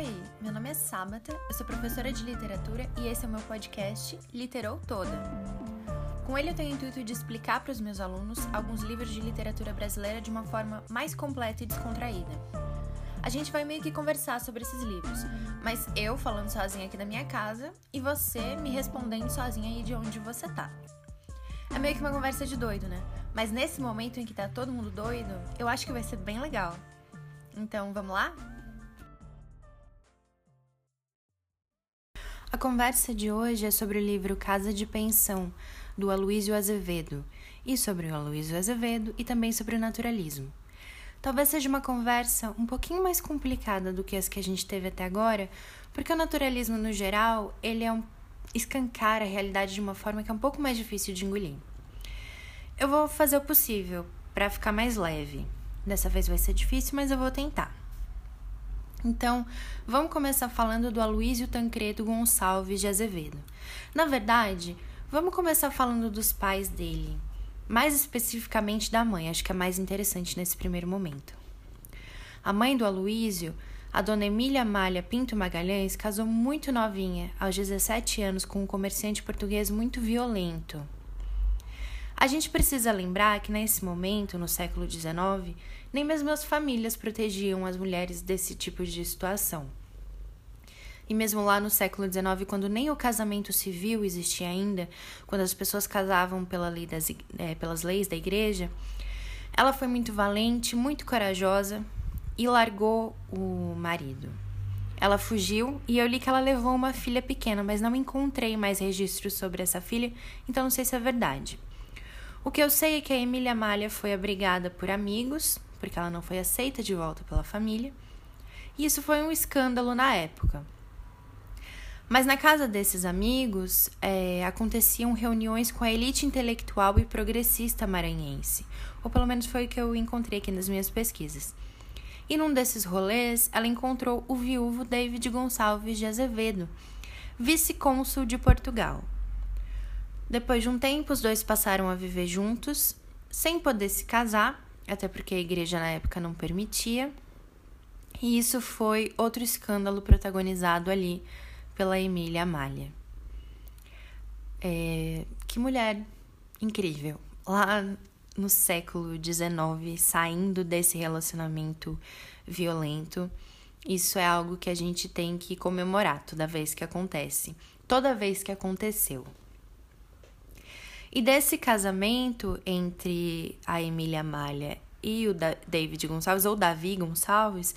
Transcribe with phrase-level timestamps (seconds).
[0.00, 3.40] Oi, meu nome é Sábata, eu sou professora de literatura e esse é o meu
[3.42, 5.10] podcast Literou Toda.
[6.26, 9.20] Com ele eu tenho o intuito de explicar para os meus alunos alguns livros de
[9.20, 12.32] literatura brasileira de uma forma mais completa e descontraída.
[13.22, 15.18] A gente vai meio que conversar sobre esses livros,
[15.62, 19.94] mas eu falando sozinha aqui da minha casa e você me respondendo sozinha aí de
[19.94, 20.70] onde você tá.
[21.74, 23.02] É meio que uma conversa de doido, né?
[23.34, 26.40] Mas nesse momento em que tá todo mundo doido, eu acho que vai ser bem
[26.40, 26.74] legal.
[27.54, 28.32] Então, vamos lá?
[32.52, 35.52] A conversa de hoje é sobre o livro Casa de Pensão,
[35.96, 37.24] do Aloysio Azevedo,
[37.64, 40.52] e sobre o Aloysio Azevedo e também sobre o naturalismo.
[41.22, 44.88] Talvez seja uma conversa um pouquinho mais complicada do que as que a gente teve
[44.88, 45.48] até agora,
[45.92, 48.02] porque o naturalismo no geral, ele é um
[48.52, 51.54] escancar a realidade de uma forma que é um pouco mais difícil de engolir.
[52.76, 55.46] Eu vou fazer o possível para ficar mais leve.
[55.86, 57.79] Dessa vez vai ser difícil, mas eu vou tentar.
[59.04, 59.46] Então,
[59.86, 63.38] vamos começar falando do Aloysio Tancredo Gonçalves de Azevedo.
[63.94, 64.76] Na verdade,
[65.10, 67.16] vamos começar falando dos pais dele,
[67.66, 71.34] mais especificamente da mãe, acho que é mais interessante nesse primeiro momento.
[72.44, 73.54] A mãe do Aloysio,
[73.90, 79.22] a dona Emília Malha Pinto Magalhães, casou muito novinha, aos 17 anos, com um comerciante
[79.22, 80.80] português muito violento.
[82.16, 85.56] A gente precisa lembrar que nesse momento, no século XIX,
[85.92, 89.68] nem mesmo as famílias protegiam as mulheres desse tipo de situação.
[91.08, 94.88] E mesmo lá no século XIX, quando nem o casamento civil existia ainda,
[95.26, 98.70] quando as pessoas casavam pela lei das, é, pelas leis da igreja,
[99.52, 101.84] ela foi muito valente, muito corajosa
[102.38, 104.30] e largou o marido.
[105.00, 108.78] Ela fugiu e eu li que ela levou uma filha pequena, mas não encontrei mais
[108.78, 110.12] registros sobre essa filha,
[110.48, 111.58] então não sei se é verdade.
[112.44, 116.10] O que eu sei é que a Emília Malha foi abrigada por amigos, porque ela
[116.10, 117.92] não foi aceita de volta pela família,
[118.78, 120.64] e isso foi um escândalo na época.
[122.08, 128.66] Mas na casa desses amigos é, aconteciam reuniões com a elite intelectual e progressista maranhense,
[129.02, 131.54] ou pelo menos foi o que eu encontrei aqui nas minhas pesquisas.
[132.28, 136.68] E num desses rolês, ela encontrou o viúvo David Gonçalves de Azevedo,
[137.38, 139.02] vice-cônsul de Portugal.
[140.28, 142.94] Depois de um tempo, os dois passaram a viver juntos,
[143.30, 147.12] sem poder se casar, até porque a igreja na época não permitia.
[148.20, 151.22] E isso foi outro escândalo protagonizado ali
[151.74, 152.92] pela Emília Amália.
[154.60, 156.02] É, que mulher
[156.60, 157.18] incrível!
[157.46, 157.82] Lá
[158.36, 161.98] no século XIX, saindo desse relacionamento
[162.46, 163.30] violento,
[163.86, 167.56] isso é algo que a gente tem que comemorar toda vez que acontece,
[167.88, 169.24] toda vez que aconteceu.
[171.12, 175.34] E desse casamento entre a Emília Malha e o
[175.66, 177.74] David Gonçalves, ou Davi Gonçalves,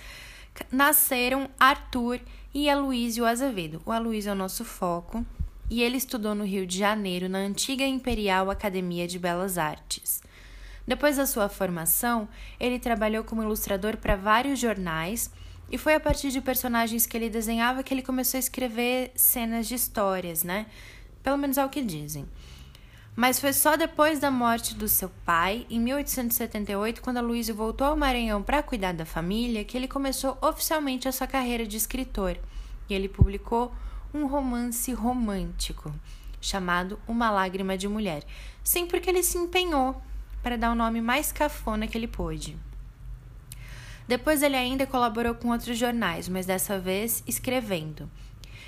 [0.71, 2.19] nasceram Arthur
[2.53, 3.81] e Aloysio Azevedo.
[3.85, 5.25] O Aloysio é o nosso foco
[5.69, 10.21] e ele estudou no Rio de Janeiro, na antiga Imperial Academia de Belas Artes.
[10.85, 12.27] Depois da sua formação,
[12.59, 15.31] ele trabalhou como ilustrador para vários jornais
[15.71, 19.67] e foi a partir de personagens que ele desenhava que ele começou a escrever cenas
[19.67, 20.67] de histórias, né?
[21.23, 22.27] Pelo menos é o que dizem.
[23.16, 27.96] Mas foi só depois da morte do seu pai, em 1878, quando Aloysio voltou ao
[27.96, 32.40] Maranhão para cuidar da família, que ele começou oficialmente a sua carreira de escritor.
[32.90, 33.72] E ele publicou
[34.12, 35.94] um romance romântico
[36.41, 38.24] chamado Uma Lágrima de Mulher.
[38.63, 40.01] Sim, porque ele se empenhou
[40.41, 42.57] para dar o nome mais cafona que ele pôde.
[44.07, 48.09] Depois ele ainda colaborou com outros jornais, mas dessa vez escrevendo.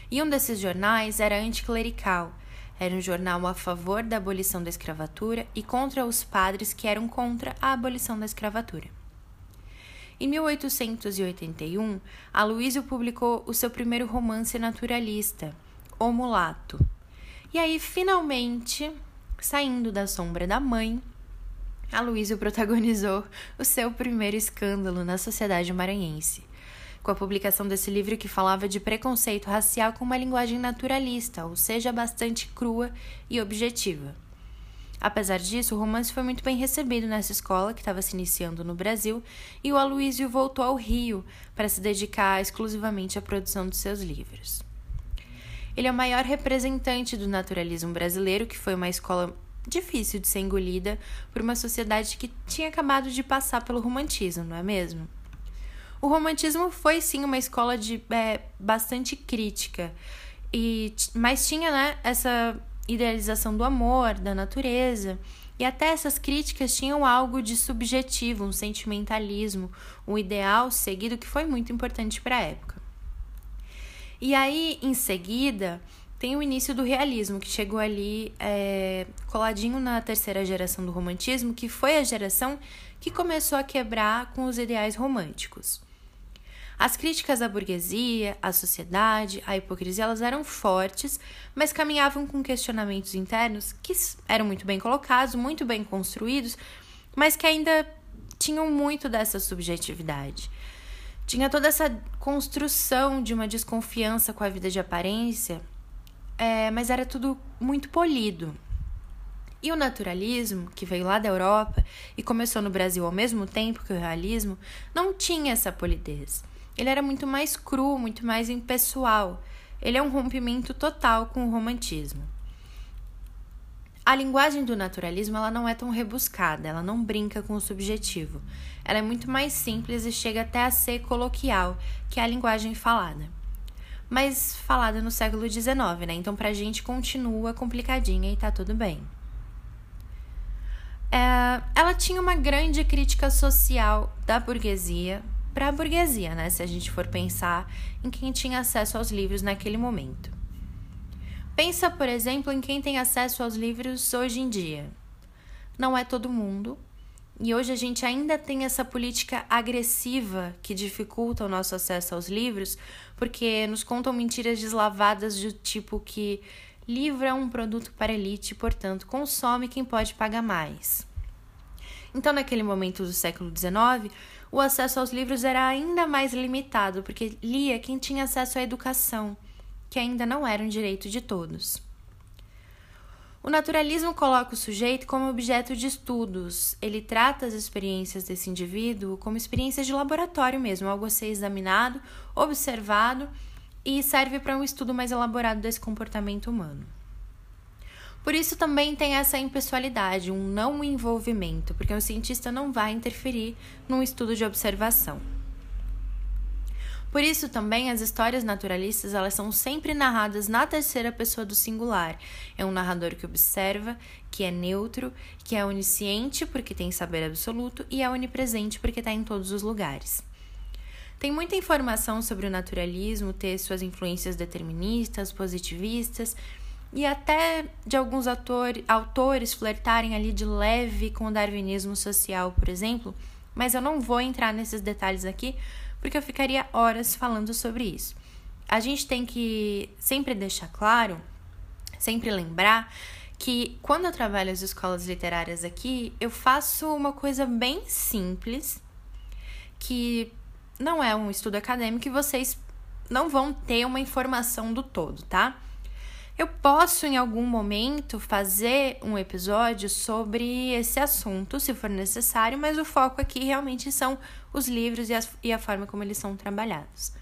[0.10, 2.32] E um desses jornais era anticlerical
[2.80, 7.08] era um jornal a favor da abolição da escravatura e contra os padres que eram
[7.08, 8.88] contra a abolição da escravatura.
[10.20, 12.00] Em 1881,
[12.34, 15.56] Aloysio publicou o seu primeiro romance naturalista,
[16.00, 16.80] O Mulato.
[17.54, 18.92] E aí, finalmente,
[19.40, 21.02] saindo da sombra da mãe,
[21.92, 23.24] Aloysio protagonizou
[23.58, 26.44] o seu primeiro escândalo na sociedade maranhense
[27.06, 31.56] com a publicação desse livro que falava de preconceito racial com uma linguagem naturalista, ou
[31.56, 32.92] seja, bastante crua
[33.30, 34.16] e objetiva.
[35.00, 38.74] Apesar disso, o romance foi muito bem recebido nessa escola que estava se iniciando no
[38.74, 39.22] Brasil
[39.64, 41.24] e o Aloísio voltou ao Rio
[41.56, 44.64] para se dedicar exclusivamente à produção de seus livros.
[45.78, 49.36] Ele é o maior representante do naturalismo brasileiro, que foi uma escola
[49.68, 50.98] difícil de ser engolida
[51.32, 55.08] por uma sociedade que tinha acabado de passar pelo romantismo, não é mesmo?
[56.06, 59.92] O romantismo foi sim uma escola de é, bastante crítica,
[60.54, 62.56] e, mas tinha né, essa
[62.88, 65.18] idealização do amor, da natureza.
[65.58, 69.72] E até essas críticas tinham algo de subjetivo, um sentimentalismo,
[70.08, 72.80] um ideal seguido que foi muito importante para a época.
[74.22, 75.82] E aí, em seguida,
[76.20, 81.52] tem o início do realismo, que chegou ali é, coladinho na terceira geração do romantismo,
[81.52, 82.60] que foi a geração
[83.02, 85.84] que começou a quebrar com os ideais românticos.
[86.78, 91.20] As críticas à burguesia, à sociedade, à hipocrisia, elas eram fortes,
[91.54, 93.94] mas caminhavam com questionamentos internos que
[94.28, 96.58] eram muito bem colocados, muito bem construídos,
[97.16, 97.88] mas que ainda
[98.38, 100.52] tinham muito dessa subjetividade.
[101.26, 101.90] Tinha toda essa
[102.20, 105.62] construção de uma desconfiança com a vida de aparência,
[106.38, 108.56] é, mas era tudo muito polido.
[109.64, 111.84] E o naturalismo, que veio lá da Europa
[112.16, 114.58] e começou no Brasil ao mesmo tempo que o realismo,
[114.94, 116.44] não tinha essa polidez.
[116.78, 119.42] Ele era muito mais cru, muito mais impessoal.
[119.82, 122.24] Ele é um rompimento total com o romantismo.
[124.06, 128.40] A linguagem do naturalismo ela não é tão rebuscada, ela não brinca com o subjetivo.
[128.84, 131.76] Ela é muito mais simples e chega até a ser coloquial,
[132.10, 133.28] que é a linguagem falada.
[134.08, 135.76] Mas falada no século XIX,
[136.06, 136.14] né?
[136.14, 139.02] Então pra gente continua complicadinha e tá tudo bem.
[141.12, 145.24] É, ela tinha uma grande crítica social da burguesia
[145.56, 146.50] para a burguesia, né?
[146.50, 147.72] Se a gente for pensar
[148.04, 150.30] em quem tinha acesso aos livros naquele momento.
[151.56, 154.92] Pensa, por exemplo, em quem tem acesso aos livros hoje em dia.
[155.78, 156.78] Não é todo mundo,
[157.40, 162.28] e hoje a gente ainda tem essa política agressiva que dificulta o nosso acesso aos
[162.28, 162.78] livros,
[163.16, 166.42] porque nos contam mentiras deslavadas do tipo que
[166.86, 171.08] livro é um produto para elite, portanto, consome quem pode pagar mais.
[172.14, 174.14] Então, naquele momento do século XIX,
[174.56, 179.36] o acesso aos livros era ainda mais limitado, porque lia quem tinha acesso à educação
[179.90, 181.84] que ainda não era um direito de todos.
[183.44, 186.78] O naturalismo coloca o sujeito como objeto de estudos.
[186.82, 192.02] Ele trata as experiências desse indivíduo como experiências de laboratório mesmo, algo a ser examinado,
[192.34, 193.28] observado
[193.84, 196.88] e serve para um estudo mais elaborado desse comportamento humano.
[198.26, 203.56] Por isso também tem essa impessoalidade, um não envolvimento, porque o cientista não vai interferir
[203.88, 205.22] num estudo de observação.
[207.12, 212.18] Por isso também as histórias naturalistas elas são sempre narradas na terceira pessoa do singular.
[212.58, 213.96] É um narrador que observa,
[214.32, 215.14] que é neutro,
[215.44, 219.62] que é onisciente porque tem saber absoluto e é onipresente porque está em todos os
[219.62, 220.24] lugares.
[221.20, 226.36] Tem muita informação sobre o naturalismo, ter suas influências deterministas, positivistas
[226.96, 233.14] e até de alguns autores flertarem ali de leve com o darwinismo social, por exemplo,
[233.54, 235.56] mas eu não vou entrar nesses detalhes aqui
[236.00, 238.16] porque eu ficaria horas falando sobre isso.
[238.70, 241.20] A gente tem que sempre deixar claro,
[242.00, 242.94] sempre lembrar
[243.38, 248.82] que quando eu trabalho as escolas literárias aqui, eu faço uma coisa bem simples,
[249.78, 250.32] que
[250.80, 252.58] não é um estudo acadêmico e vocês
[253.10, 255.58] não vão ter uma informação do todo, tá?
[256.38, 262.78] Eu posso, em algum momento, fazer um episódio sobre esse assunto, se for necessário, mas
[262.78, 264.18] o foco aqui realmente são
[264.52, 267.14] os livros e, as, e a forma como eles são trabalhados.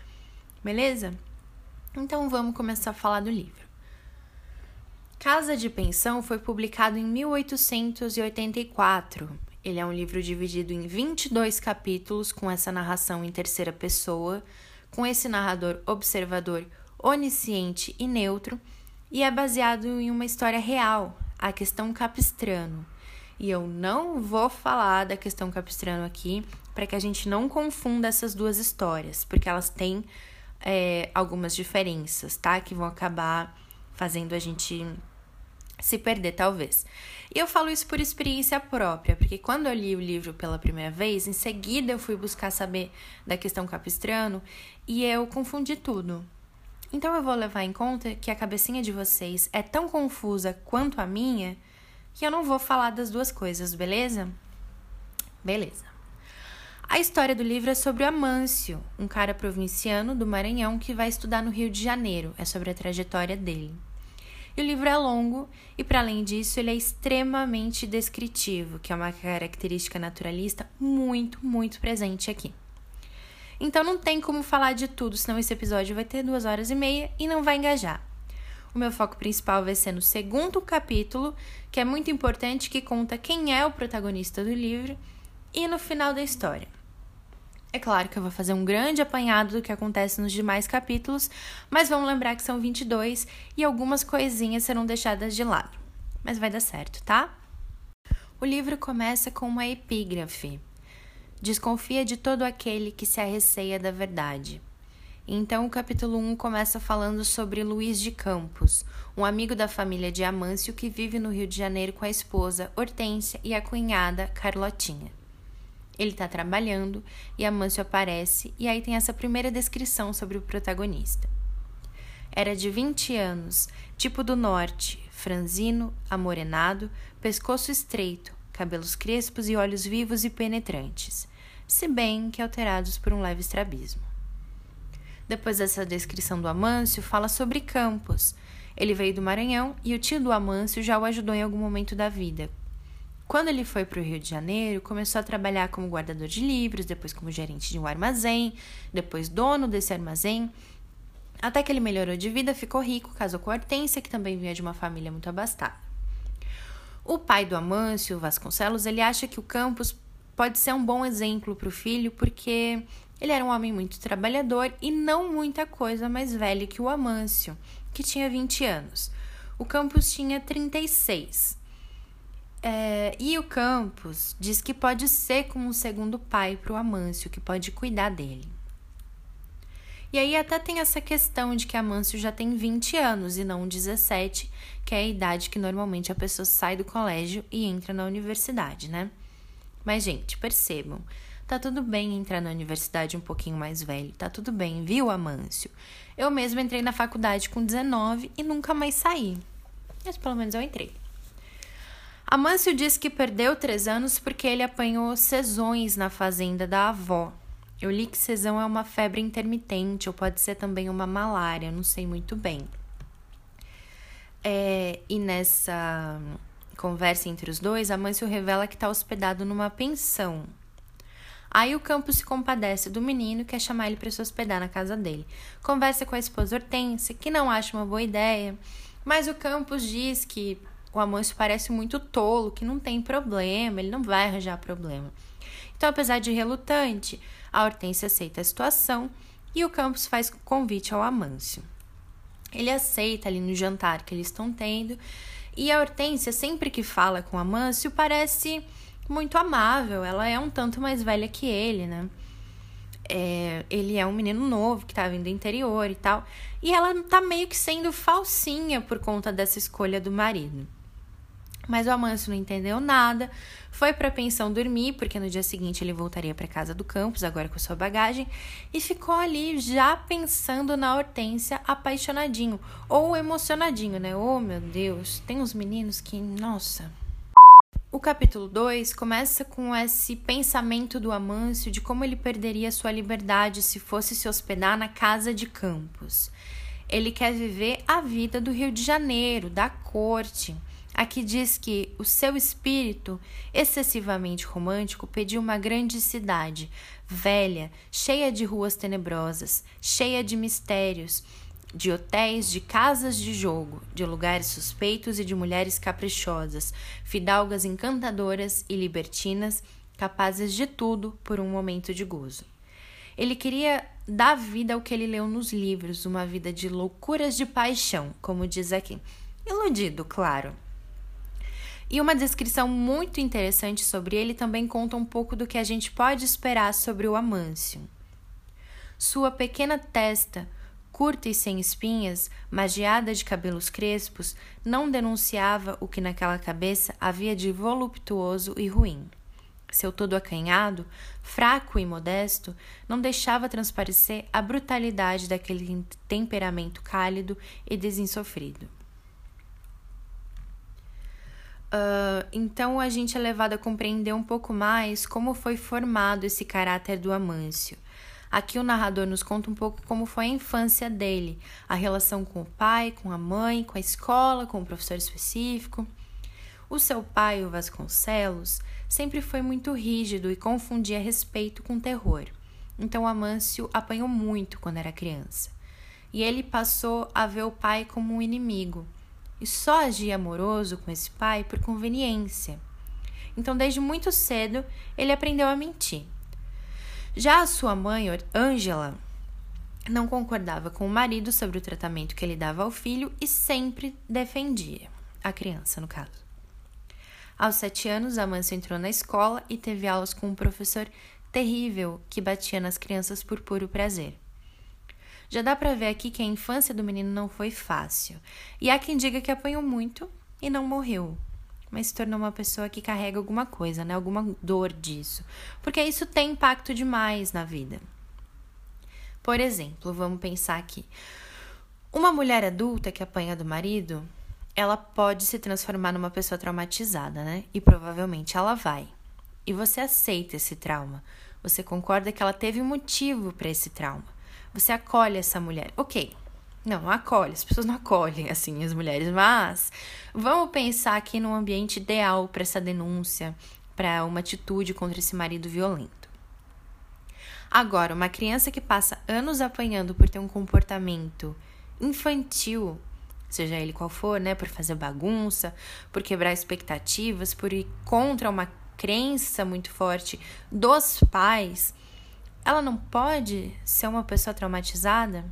[0.63, 1.13] Beleza?
[1.95, 3.68] Então vamos começar a falar do livro.
[5.19, 9.30] Casa de Pensão foi publicado em 1884.
[9.63, 14.44] Ele é um livro dividido em 22 capítulos, com essa narração em terceira pessoa,
[14.89, 16.66] com esse narrador observador
[16.98, 18.59] onisciente e neutro
[19.14, 22.84] e é baseado em uma história real, a questão Capistrano.
[23.40, 26.44] E eu não vou falar da questão Capistrano aqui
[26.74, 30.04] para que a gente não confunda essas duas histórias, porque elas têm
[30.60, 32.60] é, algumas diferenças, tá?
[32.60, 33.56] Que vão acabar
[33.94, 34.84] fazendo a gente
[35.80, 36.84] se perder, talvez.
[37.34, 40.90] E eu falo isso por experiência própria, porque quando eu li o livro pela primeira
[40.90, 42.92] vez, em seguida eu fui buscar saber
[43.28, 44.42] da questão Capistrano
[44.88, 46.26] e eu confundi tudo.
[46.94, 51.02] Então eu vou levar em conta que a cabecinha de vocês é tão confusa quanto
[51.02, 51.57] a minha
[52.14, 54.30] que eu não vou falar das duas coisas, beleza?
[55.44, 55.85] Beleza.
[56.88, 61.09] A história do livro é sobre o Amâncio, um cara provinciano do Maranhão que vai
[61.09, 62.31] estudar no Rio de Janeiro.
[62.38, 63.76] É sobre a trajetória dele.
[64.56, 68.95] E o livro é longo e, para além disso, ele é extremamente descritivo, que é
[68.95, 72.54] uma característica naturalista muito, muito presente aqui.
[73.64, 76.76] Então não tem como falar de tudo, senão esse episódio vai ter duas horas e
[76.76, 78.06] meia e não vai engajar.
[78.76, 81.34] O meu foco principal vai ser no segundo capítulo,
[81.72, 84.98] que é muito importante, que conta quem é o protagonista do livro,
[85.54, 86.68] e no final da história.
[87.72, 91.30] É claro que eu vou fazer um grande apanhado do que acontece nos demais capítulos,
[91.70, 95.80] mas vamos lembrar que são 22 e algumas coisinhas serão deixadas de lado.
[96.22, 97.34] Mas vai dar certo, tá?
[98.42, 100.60] O livro começa com uma epígrafe,
[101.44, 104.62] Desconfia de todo aquele que se arreceia da verdade.
[105.28, 108.85] Então, o capítulo 1 começa falando sobre Luiz de Campos,
[109.18, 112.71] um amigo da família de Amâncio que vive no Rio de Janeiro com a esposa
[112.78, 115.12] Hortência e a cunhada Carlotinha.
[116.00, 117.04] Ele está trabalhando
[117.38, 121.28] e Amâncio aparece, e aí tem essa primeira descrição sobre o protagonista.
[122.31, 129.83] Era de 20 anos, tipo do norte, franzino, amorenado, pescoço estreito, cabelos crespos e olhos
[129.85, 131.28] vivos e penetrantes,
[131.68, 134.02] se bem que alterados por um leve estrabismo.
[135.28, 138.36] Depois dessa descrição do Amâncio, fala sobre Campos.
[138.76, 141.96] Ele veio do Maranhão e o tio do Amâncio já o ajudou em algum momento
[141.96, 142.50] da vida.
[143.28, 146.86] Quando ele foi para o Rio de Janeiro, começou a trabalhar como guardador de livros,
[146.86, 148.54] depois como gerente de um armazém,
[148.94, 150.52] depois dono desse armazém.
[151.42, 154.62] Até que ele melhorou de vida, ficou rico, casou com Hortência, que também vinha de
[154.62, 155.76] uma família muito abastada.
[157.04, 159.96] O pai do Amâncio, Vasconcelos, ele acha que o Campos
[160.35, 162.83] pode ser um bom exemplo para o filho, porque
[163.21, 167.57] ele era um homem muito trabalhador e não muita coisa mais velho que o Amâncio,
[167.94, 169.11] que tinha 20 anos.
[169.57, 171.57] O Campos tinha 36.
[172.61, 177.30] É, e o Campos diz que pode ser como um segundo pai para o Amâncio,
[177.30, 178.47] que pode cuidar dele.
[180.13, 183.68] E aí até tem essa questão de que Amâncio já tem 20 anos e não
[183.68, 184.49] 17,
[184.85, 188.90] que é a idade que normalmente a pessoa sai do colégio e entra na universidade,
[188.90, 189.09] né?
[189.85, 191.02] Mas, gente, percebam,
[191.45, 195.69] Tá tudo bem entrar na universidade um pouquinho mais velho, tá tudo bem, viu, Amâncio?
[196.18, 199.37] Eu mesmo entrei na faculdade com 19 e nunca mais saí.
[200.06, 200.92] Mas pelo menos eu entrei.
[202.25, 207.33] Amâncio disse que perdeu três anos porque ele apanhou sesões na fazenda da avó.
[207.81, 211.83] Eu li que sesão é uma febre intermitente, ou pode ser também uma malária, não
[211.83, 212.61] sei muito bem.
[214.42, 216.19] É, e nessa
[216.75, 220.45] conversa entre os dois, Amâncio revela que está hospedado numa pensão
[221.53, 224.68] Aí o Campos se compadece do menino e quer chamar ele para se hospedar na
[224.68, 225.23] casa dele.
[225.61, 228.57] Conversa com a esposa Hortência, que não acha uma boa ideia,
[229.06, 230.57] mas o Campos diz que
[230.92, 235.13] o Amâncio parece muito tolo, que não tem problema, ele não vai arranjar problema.
[235.77, 239.11] Então, apesar de relutante, a Hortência aceita a situação
[239.53, 241.61] e o Campos faz convite ao Amâncio.
[242.51, 244.97] Ele aceita ali no jantar que eles estão tendo
[245.56, 248.64] e a Hortência, sempre que fala com Amâncio, parece
[249.07, 250.04] muito amável.
[250.04, 252.10] Ela é um tanto mais velha que ele, né?
[253.10, 256.26] É, ele é um menino novo que tá vindo do interior e tal.
[256.62, 260.66] E ela tá meio que sendo falsinha por conta dessa escolha do marido.
[261.68, 263.32] Mas o Amâncio não entendeu nada,
[263.72, 267.24] foi para a pensão dormir, porque no dia seguinte ele voltaria para casa do campus,
[267.24, 268.28] agora com sua bagagem,
[268.74, 274.16] e ficou ali já pensando na Hortência apaixonadinho, ou emocionadinho, né?
[274.16, 276.92] Oh, meu Deus, tem uns meninos que, nossa,
[277.94, 283.62] o capítulo 2 começa com esse pensamento do Amâncio de como ele perderia sua liberdade
[283.62, 286.32] se fosse se hospedar na casa de Campos.
[286.90, 290.56] Ele quer viver a vida do Rio de Janeiro, da corte.
[290.94, 293.19] Aqui diz que o seu espírito,
[293.52, 296.69] excessivamente romântico, pediu uma grande cidade,
[297.07, 301.23] velha, cheia de ruas tenebrosas, cheia de mistérios,
[301.73, 306.71] de hotéis, de casas de jogo, de lugares suspeitos e de mulheres caprichosas,
[307.04, 309.64] fidalgas encantadoras e libertinas,
[309.97, 312.45] capazes de tudo por um momento de gozo.
[313.18, 317.45] Ele queria dar vida ao que ele leu nos livros, uma vida de loucuras de
[317.45, 319.00] paixão, como diz aqui.
[319.45, 320.54] Iludido, claro.
[321.94, 325.92] E uma descrição muito interessante sobre ele também conta um pouco do que a gente
[325.92, 327.88] pode esperar sobre o Amâncio.
[328.97, 330.50] Sua pequena testa,
[330.92, 334.35] curta e sem espinhas, magiada de cabelos crespos,
[334.66, 339.07] não denunciava o que naquela cabeça havia de voluptuoso e ruim.
[339.71, 340.88] Seu todo acanhado,
[341.21, 342.56] fraco e modesto,
[342.90, 347.38] não deixava transparecer a brutalidade daquele temperamento cálido
[347.69, 348.68] e desinsofrido.
[351.73, 356.45] Uh, então a gente é levado a compreender um pouco mais como foi formado esse
[356.45, 357.75] caráter do Amâncio.
[358.30, 362.42] Aqui o narrador nos conta um pouco como foi a infância dele, a relação com
[362.44, 365.87] o pai, com a mãe, com a escola, com o professor específico.
[366.69, 372.25] O seu pai, o Vasconcelos, sempre foi muito rígido e confundia respeito com terror.
[372.77, 375.49] Então Amâncio apanhou muito quando era criança.
[376.11, 378.85] E ele passou a ver o pai como um inimigo
[379.44, 382.57] e só agia amoroso com esse pai por conveniência.
[383.35, 384.64] Então, desde muito cedo,
[384.97, 386.06] ele aprendeu a mentir.
[387.14, 388.95] Já a sua mãe, Ângela,
[389.90, 394.00] não concordava com o marido sobre o tratamento que ele dava ao filho e sempre
[394.07, 394.90] defendia
[395.21, 396.23] a criança, no caso.
[397.38, 400.88] Aos sete anos, Amâncio entrou na escola e teve aulas com um professor
[401.33, 404.18] terrível que batia nas crianças por puro prazer.
[405.33, 408.18] Já dá para ver aqui que a infância do menino não foi fácil.
[408.61, 410.07] E há quem diga que apanhou muito
[410.40, 411.18] e não morreu,
[411.71, 413.95] mas se tornou uma pessoa que carrega alguma coisa, né?
[413.95, 415.25] Alguma dor disso.
[415.63, 417.81] Porque isso tem impacto demais na vida.
[419.23, 420.85] Por exemplo, vamos pensar aqui.
[421.92, 424.07] Uma mulher adulta que apanha do marido,
[424.56, 427.44] ela pode se transformar numa pessoa traumatizada, né?
[427.52, 428.87] E provavelmente ela vai.
[429.47, 431.04] E você aceita esse trauma.
[431.42, 434.13] Você concorda que ela teve um motivo para esse trauma.
[434.54, 435.72] Você acolhe essa mulher.
[435.76, 436.16] Ok.
[436.66, 439.69] Não, acolhe, as pessoas não acolhem assim as mulheres, mas
[440.14, 443.36] vamos pensar aqui num ambiente ideal para essa denúncia,
[443.76, 446.07] para uma atitude contra esse marido violento.
[447.52, 451.36] Agora, uma criança que passa anos apanhando por ter um comportamento
[451.81, 452.80] infantil,
[453.30, 455.54] seja ele qual for, né, por fazer bagunça,
[455.92, 460.19] por quebrar expectativas, por ir contra uma crença muito forte
[460.50, 461.74] dos pais,
[462.45, 465.26] ela não pode ser uma pessoa traumatizada?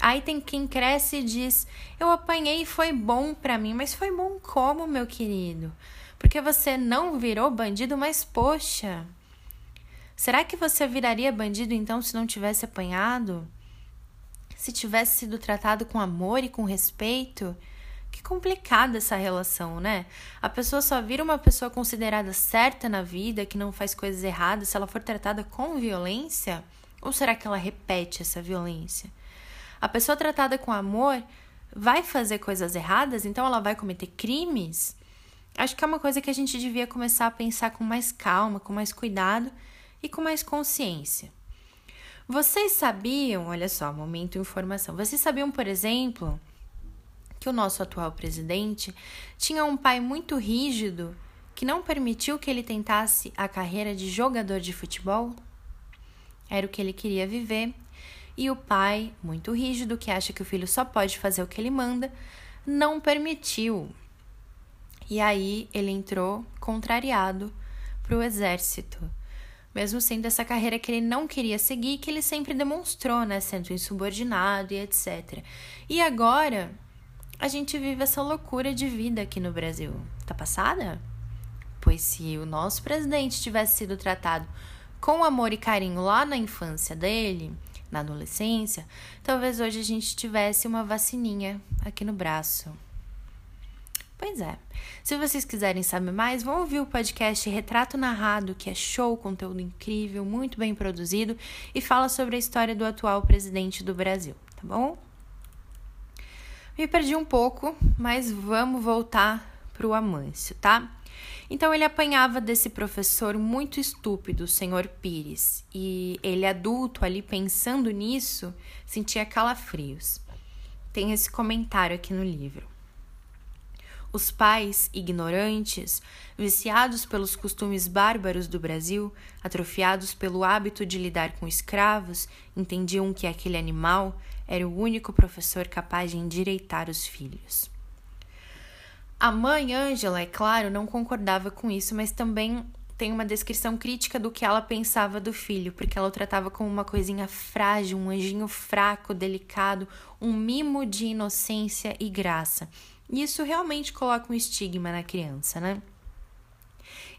[0.00, 1.66] Aí tem quem cresce e diz:
[1.98, 5.72] "Eu apanhei e foi bom para mim", mas foi bom como, meu querido?
[6.18, 9.06] Porque você não virou bandido, mas poxa,
[10.16, 13.46] Será que você viraria bandido então se não tivesse apanhado?
[14.56, 17.56] Se tivesse sido tratado com amor e com respeito?
[18.14, 20.06] Que complicada essa relação, né?
[20.40, 24.68] A pessoa só vira uma pessoa considerada certa na vida, que não faz coisas erradas,
[24.68, 26.62] se ela for tratada com violência?
[27.02, 29.10] Ou será que ela repete essa violência?
[29.80, 31.20] A pessoa tratada com amor
[31.74, 34.94] vai fazer coisas erradas, então ela vai cometer crimes?
[35.58, 38.60] Acho que é uma coisa que a gente devia começar a pensar com mais calma,
[38.60, 39.50] com mais cuidado
[40.00, 41.32] e com mais consciência.
[42.28, 44.94] Vocês sabiam, olha só, momento informação.
[44.94, 46.38] Vocês sabiam, por exemplo,
[47.44, 48.94] que o nosso atual presidente
[49.36, 51.14] tinha um pai muito rígido
[51.54, 55.36] que não permitiu que ele tentasse a carreira de jogador de futebol?
[56.48, 57.74] Era o que ele queria viver.
[58.34, 61.60] E o pai, muito rígido, que acha que o filho só pode fazer o que
[61.60, 62.10] ele manda,
[62.66, 63.90] não permitiu.
[65.10, 67.52] E aí ele entrou contrariado
[68.02, 68.98] para o exército
[69.74, 73.72] mesmo sendo essa carreira que ele não queria seguir, que ele sempre demonstrou, né, sendo
[73.72, 75.42] insubordinado e etc.
[75.88, 76.70] E agora
[77.38, 79.94] a gente vive essa loucura de vida aqui no Brasil.
[80.26, 81.00] Tá passada?
[81.80, 84.46] Pois se o nosso presidente tivesse sido tratado
[85.00, 87.52] com amor e carinho lá na infância dele,
[87.90, 88.86] na adolescência,
[89.22, 92.72] talvez hoje a gente tivesse uma vacininha aqui no braço.
[94.16, 94.56] Pois é.
[95.02, 99.60] Se vocês quiserem saber mais, vão ouvir o podcast Retrato Narrado, que é show, conteúdo
[99.60, 101.36] incrível, muito bem produzido
[101.74, 104.96] e fala sobre a história do atual presidente do Brasil, tá bom?
[106.76, 110.90] Me perdi um pouco, mas vamos voltar para o Amâncio, tá?
[111.48, 117.92] Então ele apanhava desse professor muito estúpido, o senhor Pires, e ele adulto ali pensando
[117.92, 118.52] nisso,
[118.84, 120.20] sentia calafrios.
[120.92, 122.66] Tem esse comentário aqui no livro.
[124.12, 126.02] Os pais, ignorantes,
[126.36, 133.28] viciados pelos costumes bárbaros do Brasil, atrofiados pelo hábito de lidar com escravos, entendiam que
[133.28, 137.70] aquele animal era o único professor capaz de endireitar os filhos.
[139.18, 142.64] A mãe Ângela, é claro, não concordava com isso, mas também
[142.96, 146.68] tem uma descrição crítica do que ela pensava do filho, porque ela o tratava como
[146.68, 149.88] uma coisinha frágil, um anjinho fraco, delicado,
[150.20, 152.68] um mimo de inocência e graça.
[153.10, 155.82] E isso realmente coloca um estigma na criança, né?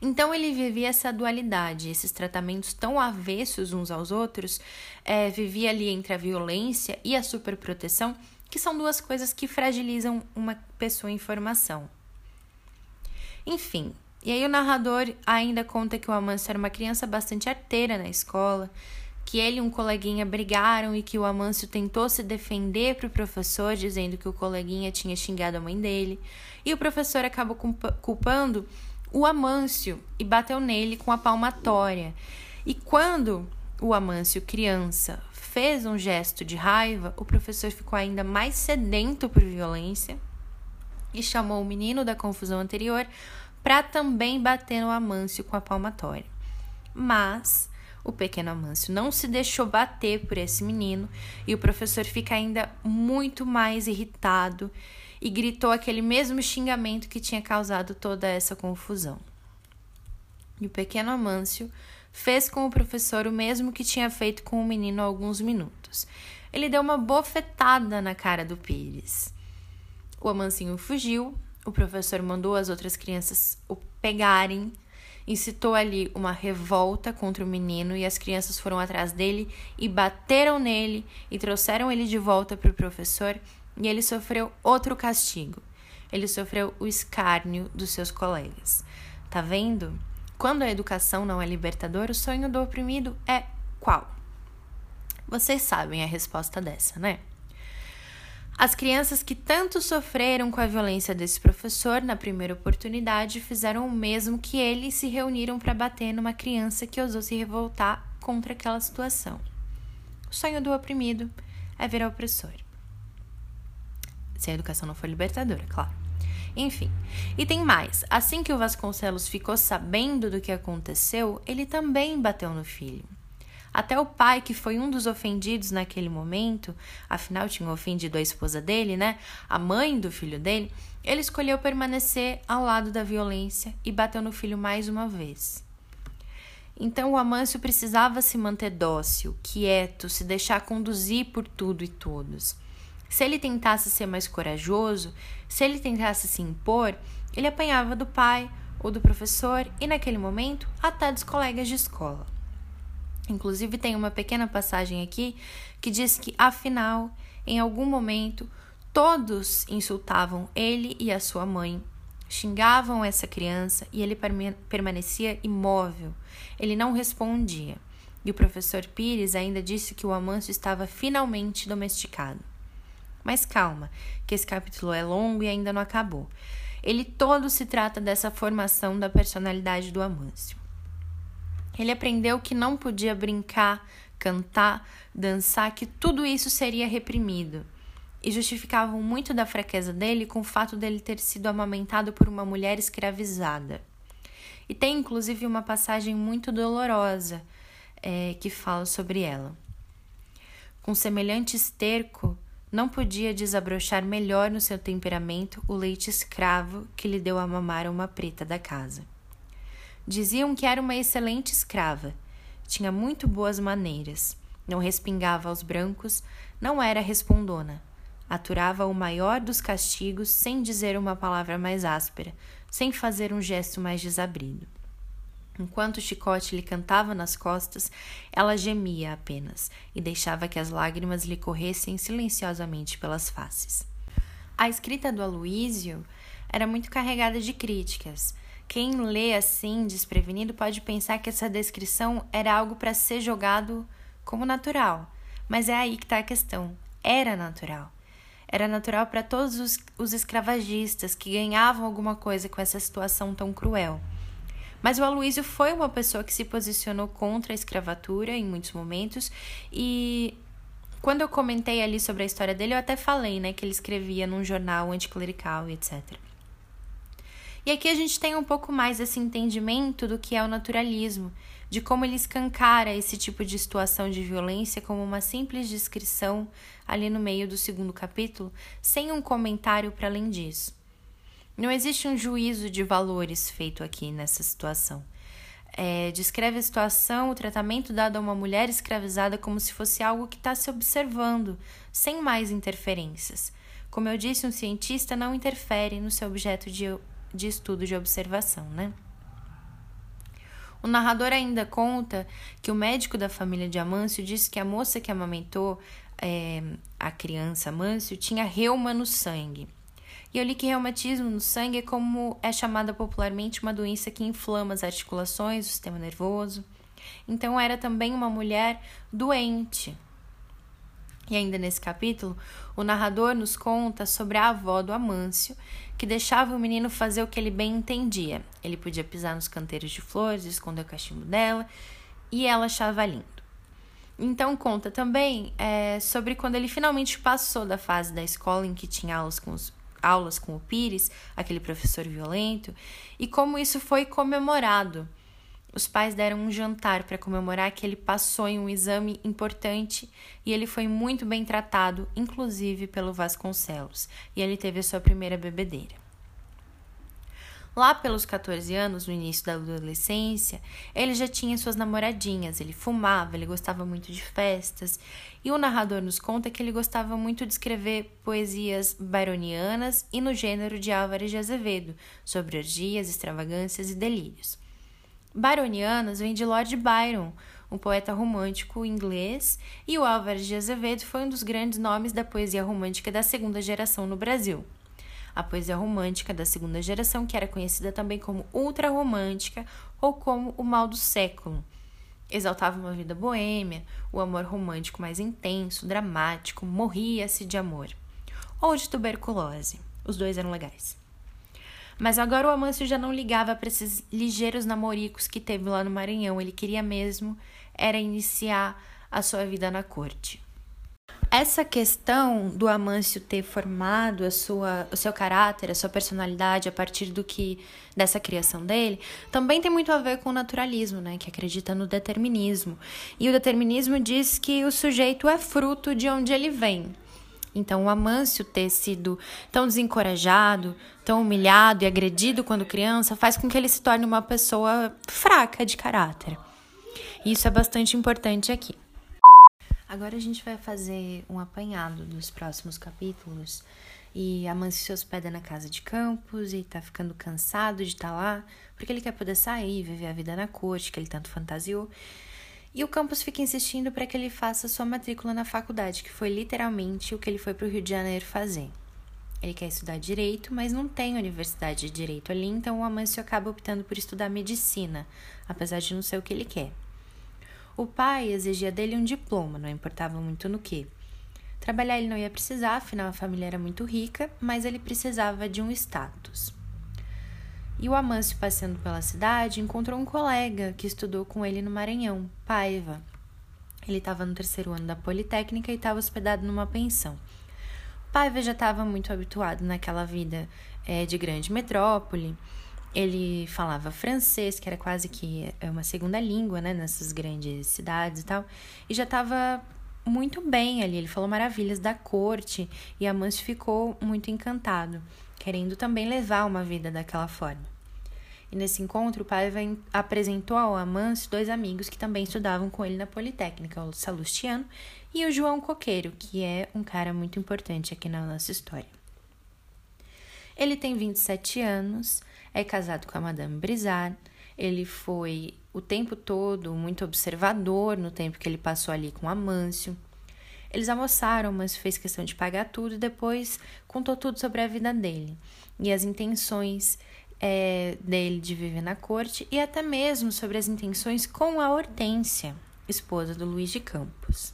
[0.06, 4.62] Então ele vivia essa dualidade, esses tratamentos tão avessos uns aos outros,
[5.04, 8.16] é, vivia ali entre a violência e a superproteção,
[8.48, 11.90] que são duas coisas que fragilizam uma pessoa em formação.
[13.48, 17.98] Enfim, e aí o narrador ainda conta que o Amâncio era uma criança bastante arteira
[17.98, 18.70] na escola,
[19.26, 23.10] que ele e um coleguinha brigaram e que o Amâncio tentou se defender para o
[23.10, 26.20] professor, dizendo que o coleguinha tinha xingado a mãe dele.
[26.64, 27.58] E o professor acabou
[28.04, 28.68] culpando
[29.16, 32.14] o Amâncio e bateu nele com a palmatória.
[32.66, 33.48] E quando
[33.82, 39.42] o Amâncio, criança, fez um gesto de raiva, o professor ficou ainda mais sedento por
[39.42, 40.18] violência
[41.14, 43.08] e chamou o menino da confusão anterior
[43.64, 46.26] para também bater no Amâncio com a palmatória.
[46.94, 47.70] Mas
[48.04, 51.08] o pequeno Amâncio não se deixou bater por esse menino
[51.48, 54.70] e o professor fica ainda muito mais irritado
[55.26, 59.18] e gritou aquele mesmo xingamento que tinha causado toda essa confusão.
[60.62, 61.72] E o pequeno Amâncio
[62.12, 66.06] fez com o professor o mesmo que tinha feito com o menino há alguns minutos.
[66.54, 69.34] Ele deu uma bofetada na cara do Pires.
[70.22, 71.34] O Amancinho fugiu,
[71.66, 74.72] o professor mandou as outras crianças o pegarem
[75.28, 80.60] incitou ali uma revolta contra o menino e as crianças foram atrás dele e bateram
[80.60, 83.36] nele e trouxeram ele de volta para o professor
[83.78, 85.62] e ele sofreu outro castigo.
[86.12, 88.84] Ele sofreu o escárnio dos seus colegas.
[89.30, 89.98] Tá vendo?
[90.38, 93.44] Quando a educação não é libertadora, o sonho do oprimido é
[93.80, 94.14] qual?
[95.28, 97.20] Vocês sabem a resposta dessa, né?
[98.58, 103.92] As crianças que tanto sofreram com a violência desse professor na primeira oportunidade fizeram o
[103.92, 108.54] mesmo que ele e se reuniram para bater numa criança que ousou se revoltar contra
[108.54, 109.42] aquela situação.
[110.32, 111.30] O sonho do oprimido
[111.78, 112.65] é virar opressor.
[114.46, 115.90] Se a educação não for libertadora, claro.
[116.56, 116.92] Enfim,
[117.36, 118.06] e tem mais.
[118.12, 123.04] Assim que o Vasconcelos ficou sabendo do que aconteceu, ele também bateu no filho.
[123.74, 126.76] Até o pai, que foi um dos ofendidos naquele momento,
[127.10, 129.18] afinal tinha ofendido a esposa dele, né?
[129.50, 130.72] A mãe do filho dele,
[131.04, 135.64] ele escolheu permanecer ao lado da violência e bateu no filho mais uma vez.
[136.80, 142.56] Então o Amâncio precisava se manter dócil, quieto, se deixar conduzir por tudo e todos.
[143.16, 145.14] Se ele tentasse ser mais corajoso,
[145.48, 146.94] se ele tentasse se impor,
[147.34, 152.28] ele apanhava do pai ou do professor e, naquele momento, até dos colegas de escola.
[153.30, 155.34] Inclusive, tem uma pequena passagem aqui
[155.80, 157.10] que diz que, afinal,
[157.48, 158.50] em algum momento,
[158.92, 161.82] todos insultavam ele e a sua mãe,
[162.28, 164.20] xingavam essa criança e ele
[164.68, 166.14] permanecia imóvel.
[166.60, 167.78] Ele não respondia.
[168.26, 172.42] E o professor Pires ainda disse que o Amâncio estava finalmente domesticado.
[173.26, 173.90] Mas calma,
[174.28, 176.30] que esse capítulo é longo e ainda não acabou.
[176.84, 180.56] Ele todo se trata dessa formação da personalidade do Amâncio.
[181.78, 183.84] Ele aprendeu que não podia brincar,
[184.20, 187.66] cantar, dançar, que tudo isso seria reprimido.
[188.22, 192.46] E justificavam muito da fraqueza dele com o fato dele ter sido amamentado por uma
[192.46, 193.82] mulher escravizada.
[194.70, 197.42] E tem inclusive uma passagem muito dolorosa
[198.04, 199.58] é, que fala sobre ela.
[200.84, 202.38] Com semelhante esterco,
[202.76, 207.90] não podia desabrochar melhor no seu temperamento o leite escravo que lhe deu a mamar
[207.90, 209.04] uma preta da casa.
[210.06, 212.14] Diziam que era uma excelente escrava.
[212.68, 214.36] Tinha muito boas maneiras.
[214.68, 216.22] Não respingava aos brancos,
[216.60, 217.82] não era respondona.
[218.30, 222.34] Aturava o maior dos castigos sem dizer uma palavra mais áspera,
[222.70, 224.68] sem fazer um gesto mais desabrido.
[225.58, 227.92] Enquanto o chicote lhe cantava nas costas,
[228.32, 233.88] ela gemia apenas e deixava que as lágrimas lhe corressem silenciosamente pelas faces.
[234.58, 236.06] A escrita do Aloísio
[236.50, 238.36] era muito carregada de críticas.
[238.68, 243.88] Quem lê assim, desprevenido, pode pensar que essa descrição era algo para ser jogado
[244.24, 245.12] como natural.
[245.48, 246.76] Mas é aí que está a questão.
[247.04, 247.92] Era natural.
[248.48, 253.54] Era natural para todos os, os escravagistas que ganhavam alguma coisa com essa situação tão
[253.54, 254.00] cruel.
[254.86, 259.32] Mas o Aloísio foi uma pessoa que se posicionou contra a escravatura em muitos momentos
[259.74, 260.38] e
[261.02, 264.28] quando eu comentei ali sobre a história dele, eu até falei, né, que ele escrevia
[264.28, 266.04] num jornal anticlerical e etc.
[267.66, 271.34] E aqui a gente tem um pouco mais esse entendimento do que é o naturalismo,
[271.68, 276.48] de como ele escancara esse tipo de situação de violência como uma simples descrição
[276.88, 280.85] ali no meio do segundo capítulo, sem um comentário para além disso.
[281.58, 285.04] Não existe um juízo de valores feito aqui nessa situação.
[285.78, 290.28] É, descreve a situação, o tratamento dado a uma mulher escravizada como se fosse algo
[290.28, 291.58] que está se observando,
[291.92, 293.52] sem mais interferências.
[293.90, 296.86] Como eu disse, um cientista não interfere no seu objeto de
[297.36, 298.94] de estudo de observação, né?
[300.82, 302.28] O narrador ainda conta
[302.62, 305.80] que o médico da família de Amâncio disse que a moça que amamentou
[306.18, 306.62] é,
[307.00, 309.68] a criança Amâncio tinha reuma no sangue.
[310.36, 314.22] E eu li que reumatismo no sangue é como é chamada popularmente uma doença que
[314.22, 316.62] inflama as articulações, o sistema nervoso.
[317.26, 318.82] Então era também uma mulher
[319.14, 319.98] doente.
[321.30, 322.38] E ainda nesse capítulo,
[322.76, 325.56] o narrador nos conta sobre a avó do Amâncio,
[325.98, 328.44] que deixava o menino fazer o que ele bem entendia.
[328.62, 331.66] Ele podia pisar nos canteiros de flores, esconder o cachimbo dela,
[332.30, 333.24] e ela achava lindo.
[334.20, 338.86] Então conta também é, sobre quando ele finalmente passou da fase da escola em que
[338.86, 339.72] tinha aulas com, os,
[340.06, 342.74] aulas com o Pires, aquele professor violento,
[343.18, 345.08] e como isso foi comemorado
[345.76, 350.10] os pais deram um jantar para comemorar que ele passou em um exame importante
[350.46, 355.38] e ele foi muito bem tratado, inclusive pelo Vasconcelos, e ele teve a sua primeira
[355.38, 356.05] bebedeira.
[357.76, 360.62] Lá pelos 14 anos, no início da adolescência,
[360.94, 364.98] ele já tinha suas namoradinhas, ele fumava, ele gostava muito de festas,
[365.44, 370.34] e o narrador nos conta que ele gostava muito de escrever poesias byronianas e no
[370.34, 374.58] gênero de Álvares de Azevedo, sobre orgias, extravagâncias e delírios.
[375.34, 377.34] Baronianas vem de Lord Byron,
[377.70, 382.24] um poeta romântico inglês, e o Álvares de Azevedo foi um dos grandes nomes da
[382.24, 384.64] poesia romântica da segunda geração no Brasil.
[385.36, 389.66] A poesia romântica da segunda geração, que era conhecida também como ultrarromântica
[390.02, 391.64] ou como o mal do século.
[392.32, 397.90] Exaltava uma vida boêmia, o amor romântico mais intenso, dramático, morria-se de amor.
[398.62, 399.80] Ou de tuberculose.
[400.06, 400.98] Os dois eram legais.
[401.98, 405.92] Mas agora o Amâncio já não ligava para esses ligeiros namoricos que teve lá no
[405.92, 406.40] Maranhão.
[406.40, 407.38] Ele queria mesmo
[407.74, 410.45] era iniciar a sua vida na corte.
[411.32, 416.72] Essa questão do Amâncio ter formado a sua, o seu caráter, a sua personalidade a
[416.72, 417.60] partir do que
[417.96, 419.00] dessa criação dele,
[419.32, 422.78] também tem muito a ver com o naturalismo, né, que acredita no determinismo.
[423.20, 426.96] E o determinismo diz que o sujeito é fruto de onde ele vem.
[427.54, 429.18] Então, o Amâncio ter sido
[429.50, 434.22] tão desencorajado, tão humilhado e agredido quando criança faz com que ele se torne uma
[434.22, 436.38] pessoa fraca de caráter.
[437.26, 438.76] Isso é bastante importante aqui.
[439.96, 443.64] Agora a gente vai fazer um apanhado dos próximos capítulos.
[444.14, 448.14] E Amâncio se hospeda na casa de Campos e tá ficando cansado de estar tá
[448.14, 451.90] lá, porque ele quer poder sair, viver a vida na corte, que ele tanto fantasiou.
[452.74, 456.28] E o campus fica insistindo para que ele faça sua matrícula na faculdade, que foi
[456.28, 458.70] literalmente o que ele foi para o Rio de Janeiro fazer.
[459.42, 463.50] Ele quer estudar direito, mas não tem universidade de direito ali, então o Amâncio acaba
[463.50, 465.08] optando por estudar medicina,
[465.48, 466.74] apesar de não ser o que ele quer.
[467.78, 470.88] O pai exigia dele um diploma, não importava muito no que.
[471.60, 475.62] Trabalhar ele não ia precisar, afinal a família era muito rica, mas ele precisava de
[475.62, 476.54] um status.
[477.78, 482.30] E o Amâncio, passeando pela cidade, encontrou um colega que estudou com ele no Maranhão,
[482.46, 483.02] Paiva.
[483.86, 487.18] Ele estava no terceiro ano da Politécnica e estava hospedado numa pensão.
[488.14, 490.48] Paiva já estava muito habituado naquela vida
[490.88, 492.38] é, de grande metrópole.
[492.96, 498.22] Ele falava francês, que era quase que é uma segunda língua, né, nessas grandes cidades
[498.22, 498.46] e tal,
[498.90, 499.62] e já estava
[500.06, 500.96] muito bem ali.
[500.96, 505.02] Ele falou maravilhas da corte e Amâncio ficou muito encantado
[505.46, 507.62] querendo também levar uma vida daquela forma.
[508.52, 509.52] E nesse encontro, o pai
[509.94, 514.66] apresentou ao Amâncio dois amigos que também estudavam com ele na Politécnica, o Salustiano
[515.14, 518.90] e o João Coqueiro, que é um cara muito importante aqui na nossa história.
[520.58, 522.24] Ele tem 27 anos,
[522.56, 524.16] é casado com a Madame Brizard,
[524.58, 529.96] ele foi o tempo todo muito observador no tempo que ele passou ali com Amâncio.
[530.72, 534.94] Eles almoçaram, mas fez questão de pagar tudo e depois contou tudo sobre a vida
[534.94, 535.38] dele
[535.78, 536.98] e as intenções
[537.42, 542.56] é, dele de viver na corte e até mesmo sobre as intenções com a Hortência,
[542.88, 544.54] esposa do Luiz de Campos.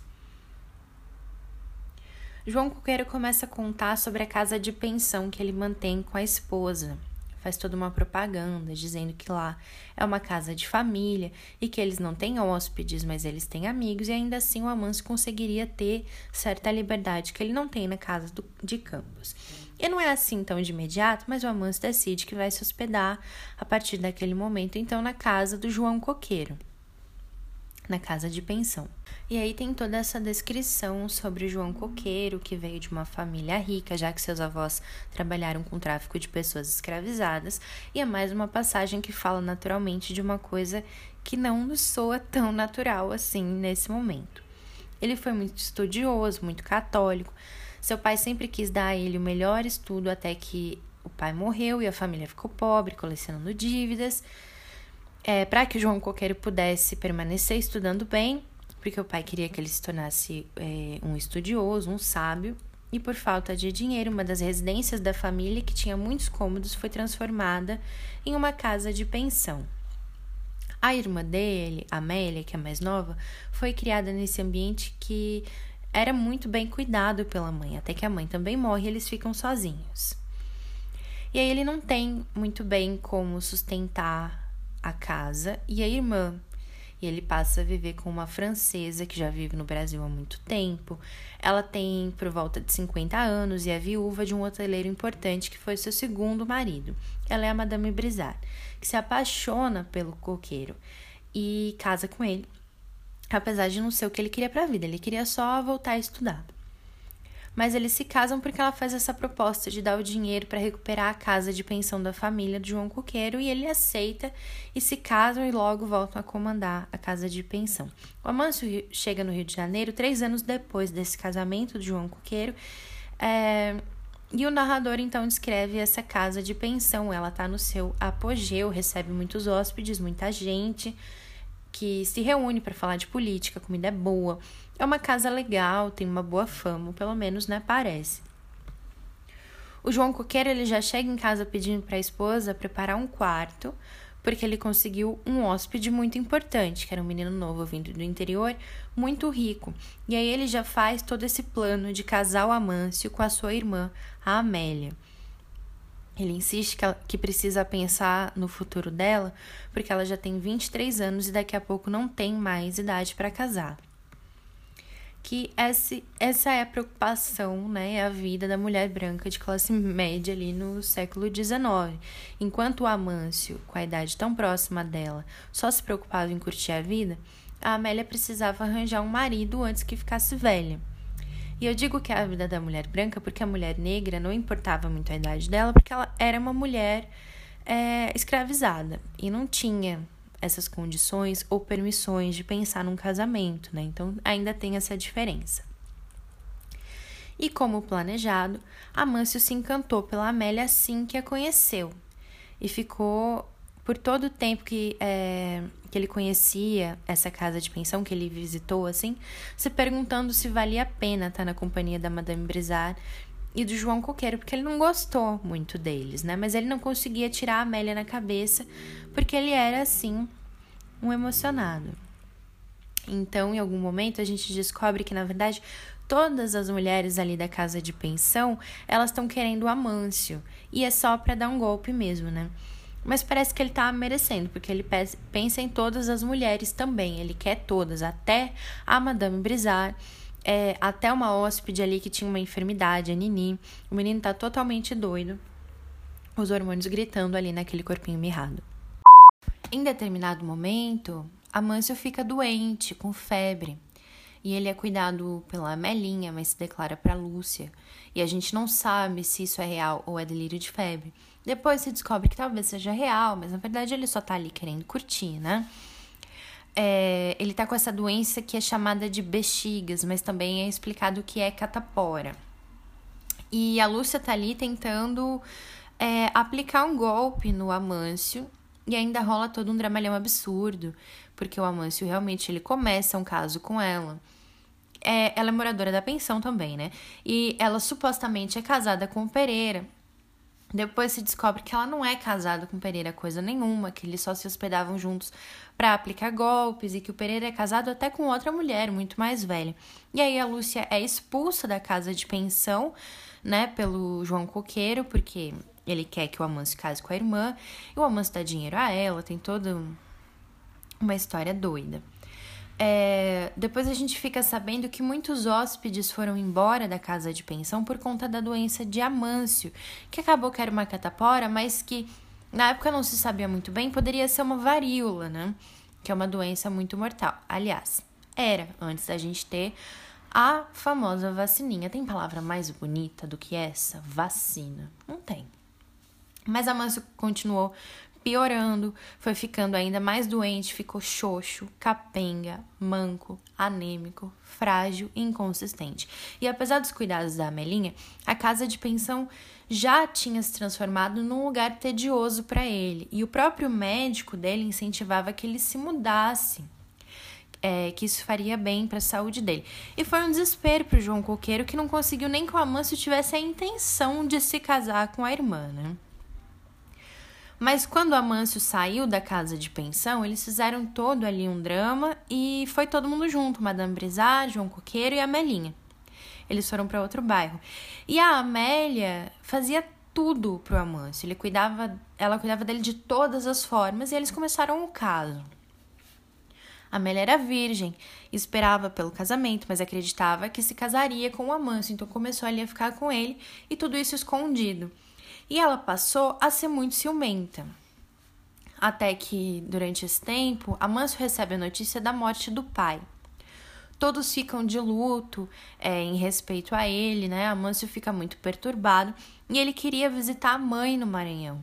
[2.48, 6.24] João Coqueiro começa a contar sobre a casa de pensão que ele mantém com a
[6.24, 6.98] esposa
[7.42, 9.58] faz toda uma propaganda dizendo que lá
[9.98, 14.08] é uma casa de família e que eles não têm hóspedes, mas eles têm amigos,
[14.08, 18.34] e ainda assim o Amâncio conseguiria ter certa liberdade que ele não tem na casa
[18.34, 19.36] do, de Campos.
[19.80, 23.20] E não é assim tão de imediato, mas o Amâncio decide que vai se hospedar
[23.58, 26.58] a partir daquele momento, então, na casa do João Coqueiro
[27.92, 28.88] na casa de pensão.
[29.32, 33.98] E aí tem toda essa descrição sobre João Coqueiro, que veio de uma família rica,
[33.98, 37.62] já que seus avós trabalharam com tráfico de pessoas escravizadas,
[37.96, 40.84] e é mais uma passagem que fala naturalmente de uma coisa
[41.24, 44.44] que não nos soa tão natural assim nesse momento.
[45.02, 47.34] Ele foi muito estudioso, muito católico.
[47.80, 51.82] Seu pai sempre quis dar a ele o melhor estudo até que o pai morreu
[51.82, 54.26] e a família ficou pobre, colecionando dívidas
[55.24, 58.44] é, para que João Coqueiro pudesse permanecer estudando bem,
[58.82, 62.58] porque o pai queria que ele se tornasse é, um estudioso, um sábio,
[62.92, 66.90] e por falta de dinheiro, uma das residências da família, que tinha muitos cômodos, foi
[66.90, 67.80] transformada
[68.26, 69.66] em uma casa de pensão.
[70.82, 73.16] A irmã dele, Amélia, que é mais nova,
[73.52, 75.46] foi criada nesse ambiente que
[75.94, 79.34] era muito bem cuidado pela mãe, até que a mãe também morre e eles ficam
[79.34, 80.16] sozinhos.
[81.34, 86.36] E aí ele não tem muito bem como sustentar a casa e a irmã.
[87.02, 90.40] E ele passa a viver com uma francesa que já vive no Brasil há muito
[90.42, 91.00] tempo.
[91.40, 95.58] Ela tem por volta de 50 anos e é viúva de um hoteleiro importante que
[95.58, 96.96] foi seu segundo marido.
[97.30, 98.38] Ela é a Madame Brizard,
[98.80, 100.76] que se apaixona pelo coqueiro
[101.34, 102.46] e casa com ele,
[103.30, 104.86] apesar de não ser o que ele queria para a vida.
[104.86, 106.46] Ele queria só voltar a estudar
[107.56, 111.10] mas eles se casam porque ela faz essa proposta de dar o dinheiro para recuperar
[111.10, 114.32] a casa de pensão da família de João Coqueiro e ele aceita
[114.74, 117.92] e se casam e logo voltam a comandar a casa de pensão.
[118.24, 122.56] O Amâncio chega no Rio de Janeiro três anos depois desse casamento de João Coqueiro
[123.20, 123.76] é,
[124.32, 127.12] E o narrador então descreve essa casa de pensão.
[127.12, 130.96] Ela está no seu apogeu, recebe muitos hóspedes, muita gente
[131.72, 134.40] que se reúne para falar de política, a comida é boa.
[134.78, 138.22] É uma casa legal, tem uma boa fama, pelo menos, né, parece.
[139.84, 143.74] O João Coqueiro ele já chega em casa pedindo para a esposa preparar um quarto,
[144.22, 148.56] porque ele conseguiu um hóspede muito importante, que era um menino novo vindo do interior,
[148.96, 149.74] muito rico.
[150.08, 153.54] E aí ele já faz todo esse plano de casar o Amâncio com a sua
[153.54, 153.90] irmã,
[154.24, 154.92] a Amélia.
[156.22, 159.34] Ele insiste que, ela, que precisa pensar no futuro dela,
[159.74, 163.32] porque ela já tem 23 anos e daqui a pouco não tem mais idade para
[163.32, 163.78] casar
[165.24, 169.72] que esse, essa é a preocupação, né, é a vida da mulher branca de classe
[169.72, 172.00] média ali no século XIX.
[172.40, 176.82] Enquanto o Amâncio, com a idade tão próxima dela, só se preocupava em curtir a
[176.82, 177.18] vida,
[177.62, 180.80] a Amélia precisava arranjar um marido antes que ficasse velha.
[181.62, 184.34] E eu digo que é a vida da mulher branca porque a mulher negra não
[184.34, 187.08] importava muito a idade dela, porque ela era uma mulher
[187.64, 190.02] é, escravizada e não tinha
[190.42, 193.84] essas condições ou permissões de pensar num casamento, né?
[193.84, 195.64] Então ainda tem essa diferença.
[197.38, 198.60] E como planejado,
[198.92, 201.94] Amâncio se encantou pela Amélia assim que a conheceu
[202.60, 203.48] e ficou
[203.84, 208.30] por todo o tempo que, é, que ele conhecia essa casa de pensão que ele
[208.30, 209.16] visitou, assim,
[209.58, 213.00] se perguntando se valia a pena estar na companhia da Madame Brizard
[213.54, 216.36] e do João Coqueiro, porque ele não gostou muito deles, né?
[216.36, 218.66] Mas ele não conseguia tirar a Amélia na cabeça,
[219.14, 220.28] porque ele era, assim,
[221.02, 221.90] um emocionado.
[223.08, 225.62] Então, em algum momento, a gente descobre que, na verdade,
[226.08, 230.42] todas as mulheres ali da casa de pensão, elas estão querendo o Amâncio.
[230.72, 232.50] E é só para dar um golpe mesmo, né?
[233.04, 234.86] Mas parece que ele tá merecendo, porque ele
[235.32, 237.20] pensa em todas as mulheres também.
[237.20, 238.54] Ele quer todas, até
[238.86, 239.96] a Madame Brizard,
[240.44, 243.60] é, até uma hóspede ali que tinha uma enfermidade, a Nini.
[243.90, 245.40] O menino tá totalmente doido.
[246.38, 248.62] Os hormônios gritando ali naquele corpinho mirrado.
[249.72, 253.78] Em determinado momento, Amâncio fica doente, com febre.
[254.44, 257.72] E ele é cuidado pela Melinha, mas se declara para Lúcia.
[258.16, 261.14] E a gente não sabe se isso é real ou é delírio de febre.
[261.46, 264.86] Depois se descobre que talvez seja real, mas na verdade ele só tá ali querendo
[264.86, 265.68] curtir, né?
[266.76, 271.24] É, ele tá com essa doença que é chamada de bexigas, mas também é explicado
[271.24, 272.36] que é catapora.
[273.52, 275.42] E a Lúcia tá ali tentando
[276.00, 278.50] é, aplicar um golpe no Amâncio
[278.88, 280.96] e ainda rola todo um dramalhão absurdo,
[281.36, 284.20] porque o Amâncio realmente ele começa um caso com ela.
[285.04, 286.92] É, ela é moradora da pensão também, né?
[287.26, 289.86] E ela supostamente é casada com o Pereira.
[290.74, 294.34] Depois se descobre que ela não é casada com Pereira coisa nenhuma, que eles só
[294.34, 295.34] se hospedavam juntos
[295.78, 299.44] para aplicar golpes e que o Pereira é casado até com outra mulher muito mais
[299.44, 299.76] velha.
[300.14, 302.94] E aí a Lúcia é expulsa da casa de pensão,
[303.44, 305.54] né, pelo João Coqueiro, porque
[305.86, 307.56] ele quer que o Amâncio case com a irmã,
[307.96, 309.82] e o Amâncio dá dinheiro a ela, tem toda
[311.00, 312.02] uma história doida.
[312.84, 317.84] É, depois a gente fica sabendo que muitos hóspedes foram embora da casa de pensão
[317.84, 319.72] por conta da doença de Amâncio,
[320.10, 322.10] que acabou que era uma catapora, mas que
[322.52, 325.54] na época não se sabia muito bem, poderia ser uma varíola, né?
[326.04, 327.38] Que é uma doença muito mortal.
[327.48, 328.02] Aliás,
[328.36, 329.76] era antes da gente ter
[330.32, 331.88] a famosa vacininha.
[331.88, 334.02] Tem palavra mais bonita do que essa?
[334.08, 334.92] Vacina.
[335.08, 335.46] Não tem.
[336.48, 337.74] Mas Amâncio continuou
[338.24, 346.08] piorando, foi ficando ainda mais doente, ficou xoxo, capenga, manco, anêmico, frágil e inconsistente.
[346.40, 347.94] E apesar dos cuidados da Amelinha,
[348.26, 349.28] a casa de pensão
[349.70, 355.34] já tinha se transformado num lugar tedioso para ele, e o próprio médico dele incentivava
[355.34, 356.64] que ele se mudasse.
[357.64, 359.64] É, que isso faria bem para a saúde dele.
[359.96, 362.98] E foi um desespero para o João Coqueiro que não conseguiu nem que o Amâncio
[362.98, 365.96] tivesse a intenção de se casar com a irmã, né?
[367.62, 372.66] Mas quando Amâncio saiu da casa de pensão, eles fizeram todo ali um drama e
[372.66, 375.72] foi todo mundo junto, Madame Brizard, João Coqueiro e Amelinha.
[376.50, 377.62] Eles foram para outro bairro.
[378.08, 381.28] E a Amélia fazia tudo pro Amâncio.
[381.28, 385.46] Ele cuidava, ela cuidava dele de todas as formas e eles começaram o caso.
[386.92, 387.94] A Amélia era virgem,
[388.34, 392.68] esperava pelo casamento, mas acreditava que se casaria com o Amâncio, então começou ali a
[392.68, 393.38] ficar com ele
[393.70, 394.92] e tudo isso escondido.
[395.52, 397.68] E ela passou a ser muito ciumenta.
[398.80, 403.02] Até que, durante esse tempo, Amâncio recebe a notícia da morte do pai.
[404.00, 407.48] Todos ficam de luto é, em respeito a ele, né?
[407.48, 409.14] Amâncio fica muito perturbado
[409.50, 411.62] e ele queria visitar a mãe no Maranhão.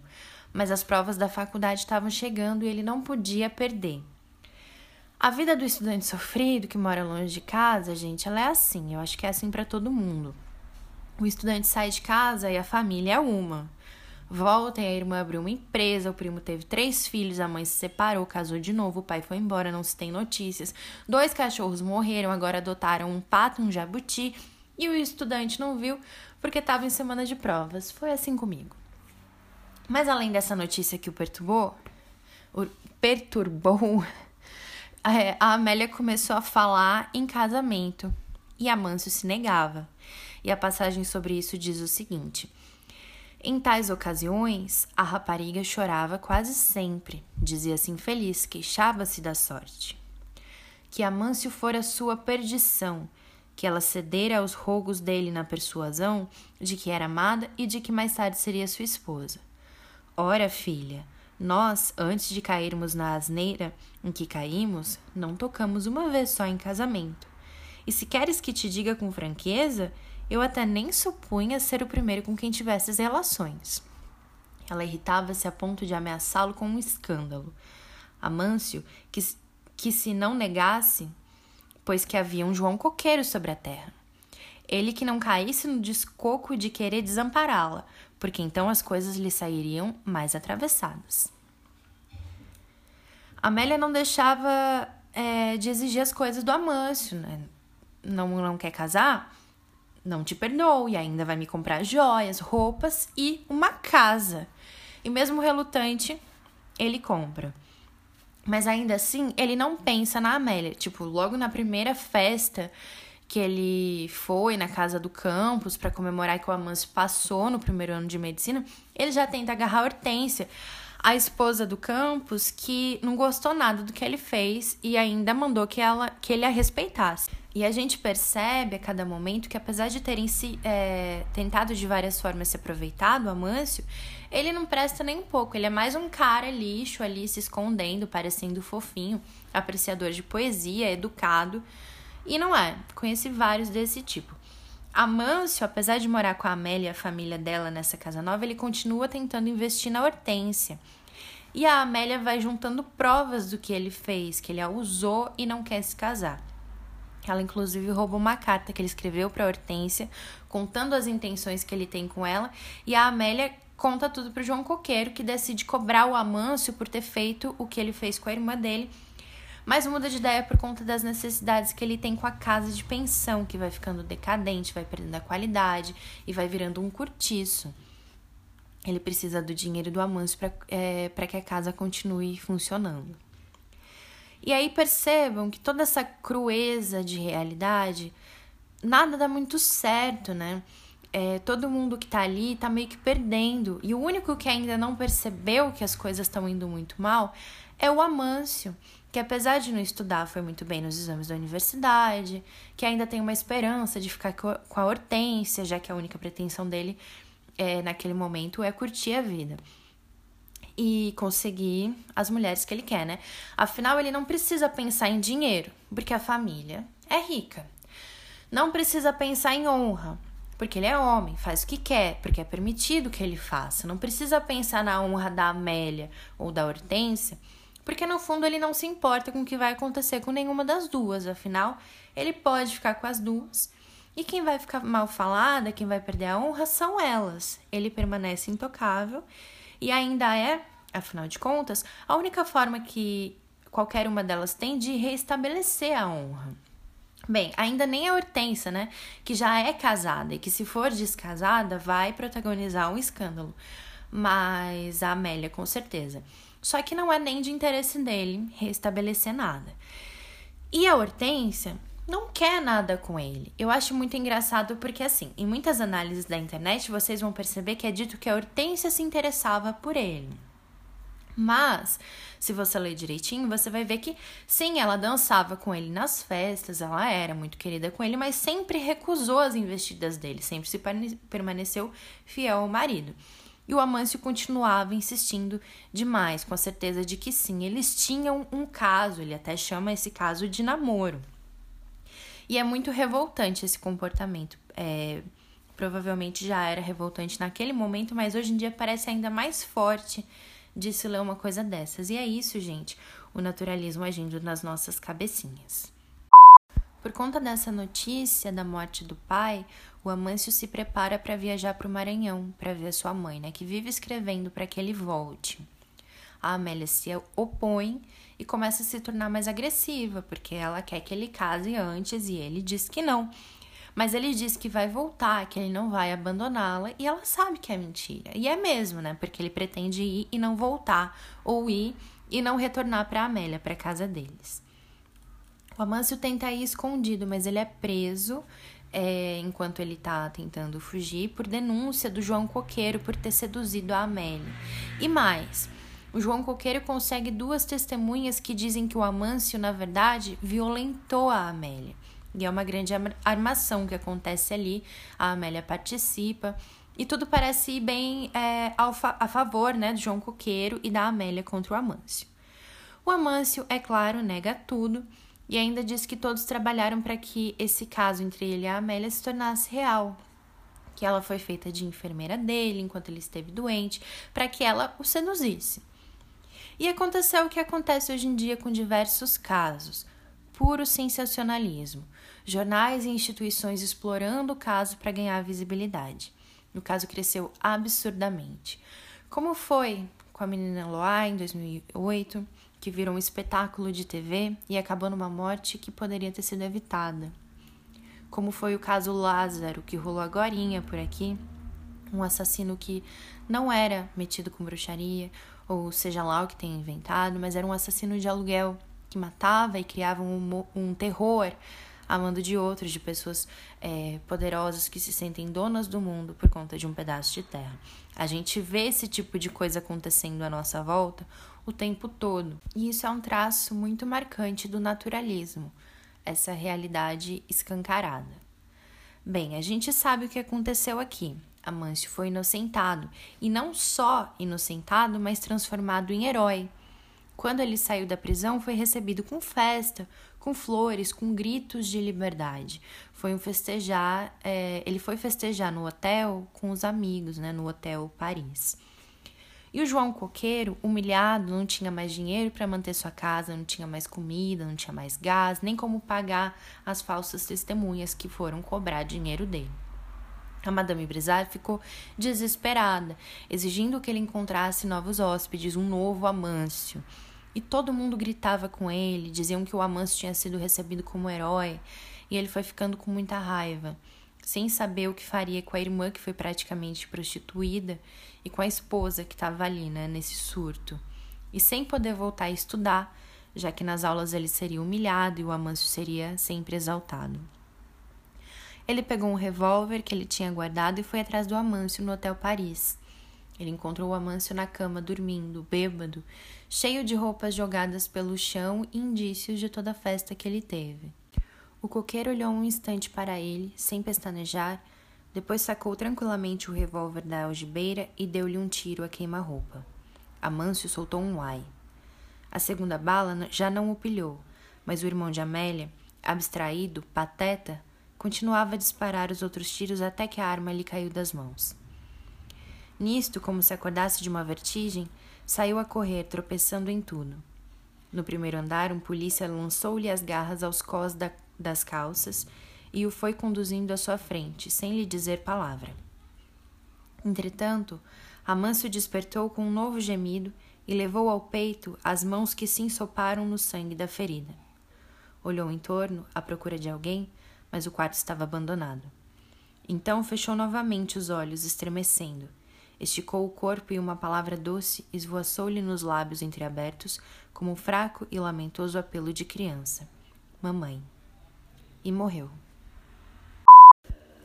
[0.53, 4.03] Mas as provas da faculdade estavam chegando e ele não podia perder.
[5.18, 8.93] A vida do estudante sofrido que mora longe de casa, gente, ela é assim.
[8.93, 10.34] Eu acho que é assim para todo mundo.
[11.18, 13.78] O estudante sai de casa e a família é uma.
[14.31, 17.72] Volta e a irmã abriu uma empresa, o primo teve três filhos, a mãe se
[17.72, 20.74] separou, casou de novo, o pai foi embora, não se tem notícias.
[21.09, 24.35] Dois cachorros morreram, agora adotaram um pato, um jabuti,
[24.79, 25.99] e o estudante não viu
[26.41, 27.91] porque estava em semana de provas.
[27.91, 28.76] Foi assim comigo.
[29.89, 31.74] Mas além dessa notícia que o perturbou,
[32.53, 32.66] o
[33.01, 34.05] perturbou,
[35.03, 38.14] é, a Amélia começou a falar em casamento
[38.59, 39.89] e Amâncio se negava.
[40.45, 42.53] E a passagem sobre isso diz o seguinte:
[43.41, 49.97] Em tais ocasiões, a rapariga chorava quase sempre, dizia-se infeliz, queixava-se da sorte.
[50.91, 53.09] Que Amâncio fora sua perdição,
[53.55, 56.28] que ela cedera aos rogos dele na persuasão
[56.61, 59.39] de que era amada e de que mais tarde seria sua esposa.
[60.16, 61.07] Ora, filha,
[61.39, 63.72] nós, antes de cairmos na asneira
[64.03, 67.28] em que caímos, não tocamos uma vez só em casamento.
[67.86, 69.93] E se queres que te diga com franqueza,
[70.31, 73.83] eu até nem supunha ser o primeiro com quem tivesses relações.
[74.70, 77.55] Ela irritava-se a ponto de ameaçá-lo com um escândalo.
[78.20, 79.20] Amâncio, que,
[79.76, 81.09] que se não negasse,
[81.85, 83.93] pois que havia um João Coqueiro sobre a terra.
[84.68, 87.87] Ele que não caísse no descoco de querer desampará-la,
[88.20, 91.33] porque então as coisas lhe sairiam mais atravessadas.
[93.41, 97.41] Amélia não deixava é, de exigir as coisas do Amâncio, né?
[98.03, 99.35] Não, não quer casar?
[100.05, 104.46] Não te perdoo e ainda vai me comprar joias, roupas e uma casa.
[105.05, 106.20] E mesmo relutante,
[106.78, 107.55] ele compra.
[108.46, 110.74] Mas ainda assim, ele não pensa na Amélia.
[110.74, 112.70] Tipo, logo na primeira festa
[113.28, 117.92] que ele foi na casa do campus para comemorar que o Amâncio passou no primeiro
[117.92, 120.49] ano de medicina, ele já tenta agarrar a Hortência,
[120.99, 125.66] a esposa do campus, que não gostou nada do que ele fez e ainda mandou
[125.66, 127.30] que, ela, que ele a respeitasse.
[127.55, 131.86] E a gente percebe a cada momento que, apesar de terem se é, tentado de
[131.86, 133.84] várias formas se aproveitar do Amâncio,
[134.30, 135.57] ele não presta nem um pouco.
[135.57, 139.20] Ele é mais um cara lixo ali, se escondendo, parecendo fofinho,
[139.53, 141.62] apreciador de poesia, educado.
[142.26, 142.76] E não é.
[142.94, 144.36] Conheci vários desse tipo.
[144.93, 148.55] Amâncio, apesar de morar com a Amélia e a família dela nessa casa nova, ele
[148.55, 150.78] continua tentando investir na Hortência.
[151.55, 155.47] E a Amélia vai juntando provas do que ele fez, que ele a usou e
[155.47, 156.43] não quer se casar.
[157.26, 160.09] Ela, inclusive, roubou uma carta que ele escreveu para Hortência,
[160.49, 162.51] contando as intenções que ele tem com ela,
[162.86, 167.03] e a Amélia conta tudo para João Coqueiro, que decide cobrar o Amâncio por ter
[167.03, 168.91] feito o que ele fez com a irmã dele,
[169.69, 172.83] mas muda de ideia por conta das necessidades que ele tem com a casa de
[172.83, 175.95] pensão, que vai ficando decadente, vai perdendo a qualidade
[176.27, 177.75] e vai virando um cortiço.
[178.87, 183.14] Ele precisa do dinheiro do Amâncio para é, que a casa continue funcionando.
[184.43, 188.11] E aí percebam que toda essa crueza de realidade,
[188.83, 190.62] nada dá muito certo, né?
[191.12, 193.79] É, todo mundo que tá ali tá meio que perdendo.
[193.83, 197.35] E o único que ainda não percebeu que as coisas estão indo muito mal
[197.79, 198.75] é o Amâncio,
[199.11, 202.42] que apesar de não estudar, foi muito bem nos exames da universidade,
[202.76, 206.68] que ainda tem uma esperança de ficar com a Hortência, já que a única pretensão
[206.68, 206.98] dele
[207.56, 209.56] é, naquele momento é curtir a vida
[210.76, 213.18] e conseguir as mulheres que ele quer, né?
[213.56, 217.66] Afinal, ele não precisa pensar em dinheiro, porque a família é rica.
[218.50, 220.16] Não precisa pensar em honra,
[220.56, 223.88] porque ele é homem, faz o que quer, porque é permitido que ele faça.
[223.88, 227.36] Não precisa pensar na honra da Amélia ou da Hortência,
[227.89, 230.89] porque no fundo ele não se importa com o que vai acontecer com nenhuma das
[230.89, 231.26] duas.
[231.26, 231.78] Afinal,
[232.14, 233.72] ele pode ficar com as duas.
[234.14, 237.59] E quem vai ficar mal falada, quem vai perder a honra são elas.
[237.72, 239.24] Ele permanece intocável
[239.80, 240.61] e ainda é,
[240.93, 243.34] afinal de contas, a única forma que
[243.70, 246.55] qualquer uma delas tem de restabelecer a honra.
[247.26, 248.91] Bem, ainda nem a Hortensa, né,
[249.24, 253.55] que já é casada e que se for descasada vai protagonizar um escândalo.
[254.11, 256.22] Mas a Amélia, com certeza.
[256.69, 259.73] Só que não é nem de interesse dele restabelecer nada.
[260.71, 263.51] E a Hortência não quer nada com ele.
[263.59, 267.87] Eu acho muito engraçado porque, assim, em muitas análises da internet vocês vão perceber que
[267.87, 270.29] é dito que a Hortência se interessava por ele.
[271.35, 271.99] Mas,
[272.39, 274.14] se você ler direitinho, você vai ver que
[274.47, 278.77] sim, ela dançava com ele nas festas, ela era muito querida com ele, mas sempre
[278.77, 280.79] recusou as investidas dele, sempre se
[281.31, 281.91] permaneceu
[282.27, 283.14] fiel ao marido.
[283.69, 285.61] E o Amâncio continuava insistindo
[285.93, 290.11] demais, com a certeza de que sim, eles tinham um caso, ele até chama esse
[290.11, 291.21] caso de namoro.
[292.49, 294.59] E é muito revoltante esse comportamento.
[294.75, 295.23] É,
[295.77, 300.27] provavelmente já era revoltante naquele momento, mas hoje em dia parece ainda mais forte
[300.75, 302.09] de se ler uma coisa dessas.
[302.09, 302.97] E é isso, gente,
[303.35, 305.93] o naturalismo agindo nas nossas cabecinhas.
[307.03, 309.64] Por conta dessa notícia da morte do pai,
[310.09, 313.64] o Amâncio se prepara para viajar para o Maranhão para ver sua mãe, né, que
[313.64, 315.61] vive escrevendo para que ele volte.
[316.40, 318.00] A Amélia se opõe
[318.38, 322.36] e começa a se tornar mais agressiva, porque ela quer que ele case antes e
[322.36, 323.30] ele diz que não.
[323.94, 327.72] Mas ele diz que vai voltar, que ele não vai abandoná-la, e ela sabe que
[327.72, 328.30] é mentira.
[328.34, 329.14] E é mesmo, né?
[329.18, 331.96] Porque ele pretende ir e não voltar, ou ir
[332.30, 334.62] e não retornar para Amélia, para casa deles.
[335.76, 338.44] O Amâncio tenta ir escondido, mas ele é preso
[338.93, 344.03] é, enquanto ele está tentando fugir por denúncia do João Coqueiro por ter seduzido a
[344.03, 344.53] Amélia.
[345.01, 345.68] E mais,
[346.12, 351.49] o João Coqueiro consegue duas testemunhas que dizem que o Amâncio, na verdade, violentou a
[351.49, 351.95] Amélia.
[352.34, 352.93] E é uma grande
[353.24, 354.84] armação que acontece ali.
[355.18, 356.57] A Amélia participa.
[356.97, 361.43] E tudo parece ir bem é, a favor né, do João Coqueiro e da Amélia
[361.43, 362.26] contra o Amâncio.
[363.05, 365.05] O Amâncio, é claro, nega tudo
[365.49, 369.11] e ainda diz que todos trabalharam para que esse caso entre ele e a Amélia
[369.11, 370.16] se tornasse real.
[370.94, 374.03] Que ela foi feita de enfermeira dele enquanto ele esteve doente,
[374.34, 375.82] para que ela o seduzisse.
[376.78, 380.07] E aconteceu o que acontece hoje em dia com diversos casos:
[380.53, 382.05] puro sensacionalismo
[382.49, 386.32] jornais e instituições explorando o caso para ganhar visibilidade.
[386.74, 388.80] O caso cresceu absurdamente.
[389.28, 392.46] Como foi com a menina Loa em 2008,
[392.81, 397.33] que virou um espetáculo de TV e acabou numa morte que poderia ter sido evitada.
[398.31, 400.55] Como foi o caso Lázaro, que rolou agora
[400.87, 401.37] por aqui,
[402.12, 403.03] um assassino que
[403.49, 405.31] não era metido com bruxaria,
[405.66, 408.76] ou seja lá o que tem inventado, mas era um assassino de aluguel
[409.11, 411.53] que matava e criava um, um terror
[412.09, 413.47] amando de outros, de pessoas
[413.81, 417.79] é, poderosas que se sentem donas do mundo por conta de um pedaço de terra.
[418.16, 421.26] A gente vê esse tipo de coisa acontecendo à nossa volta
[421.69, 422.59] o tempo todo.
[422.75, 425.71] E isso é um traço muito marcante do naturalismo,
[426.25, 428.49] essa realidade escancarada.
[429.25, 431.37] Bem, a gente sabe o que aconteceu aqui.
[431.62, 433.11] Amâncio foi inocentado,
[433.41, 436.69] e não só inocentado, mas transformado em herói.
[437.37, 440.09] Quando ele saiu da prisão, foi recebido com festa,
[440.39, 442.81] com flores, com gritos de liberdade.
[443.12, 448.11] Foi um festejar, é, ele foi festejar no hotel com os amigos, né, no hotel
[448.16, 448.79] Paris.
[449.73, 453.87] E o João Coqueiro, humilhado, não tinha mais dinheiro para manter sua casa, não tinha
[453.87, 459.03] mais comida, não tinha mais gás, nem como pagar as falsas testemunhas que foram cobrar
[459.03, 459.71] dinheiro dele.
[460.64, 461.81] A Madame Brizard ficou
[462.16, 463.16] desesperada,
[463.49, 467.03] exigindo que ele encontrasse novos hóspedes, um novo Amâncio.
[467.55, 471.81] E todo mundo gritava com ele, diziam que o Amâncio tinha sido recebido como herói,
[472.31, 473.97] e ele foi ficando com muita raiva,
[474.43, 477.99] sem saber o que faria com a irmã que foi praticamente prostituída
[478.45, 480.99] e com a esposa que estava ali, né, nesse surto.
[481.53, 483.16] E sem poder voltar a estudar,
[483.55, 487.41] já que nas aulas ele seria humilhado e o Amâncio seria sempre exaltado.
[488.86, 492.34] Ele pegou um revólver que ele tinha guardado e foi atrás do Amâncio no Hotel
[492.34, 492.99] Paris.
[493.61, 496.24] Ele encontrou o Amâncio na cama, dormindo, bêbado,
[496.70, 501.12] cheio de roupas jogadas pelo chão e indícios de toda a festa que ele teve.
[501.82, 504.82] O coqueiro olhou um instante para ele, sem pestanejar,
[505.39, 509.86] depois sacou tranquilamente o revólver da algibeira e deu-lhe um tiro a queima-roupa.
[510.43, 511.62] Amâncio soltou um uai.
[512.51, 514.41] A segunda bala já não o pilhou,
[514.84, 517.80] mas o irmão de Amélia, abstraído, pateta,
[518.18, 521.72] continuava a disparar os outros tiros até que a arma lhe caiu das mãos.
[522.99, 525.09] Nisto, como se acordasse de uma vertigem,
[525.47, 527.36] saiu a correr, tropeçando em tudo.
[528.12, 532.45] No primeiro andar, um polícia lançou-lhe as garras aos cós da, das calças
[532.93, 535.95] e o foi conduzindo à sua frente, sem lhe dizer palavra.
[537.24, 538.01] Entretanto,
[538.47, 540.53] Amâncio despertou com um novo gemido
[540.86, 544.55] e levou ao peito as mãos que se ensoparam no sangue da ferida.
[545.45, 547.28] Olhou em torno, à procura de alguém,
[547.70, 549.03] mas o quarto estava abandonado.
[549.89, 552.49] Então fechou novamente os olhos, estremecendo,
[553.01, 557.20] Esticou o corpo e uma palavra doce esvoaçou-lhe nos lábios entreabertos
[557.55, 560.09] como um fraco e lamentoso apelo de criança.
[560.61, 561.01] Mamãe.
[562.03, 562.51] E morreu.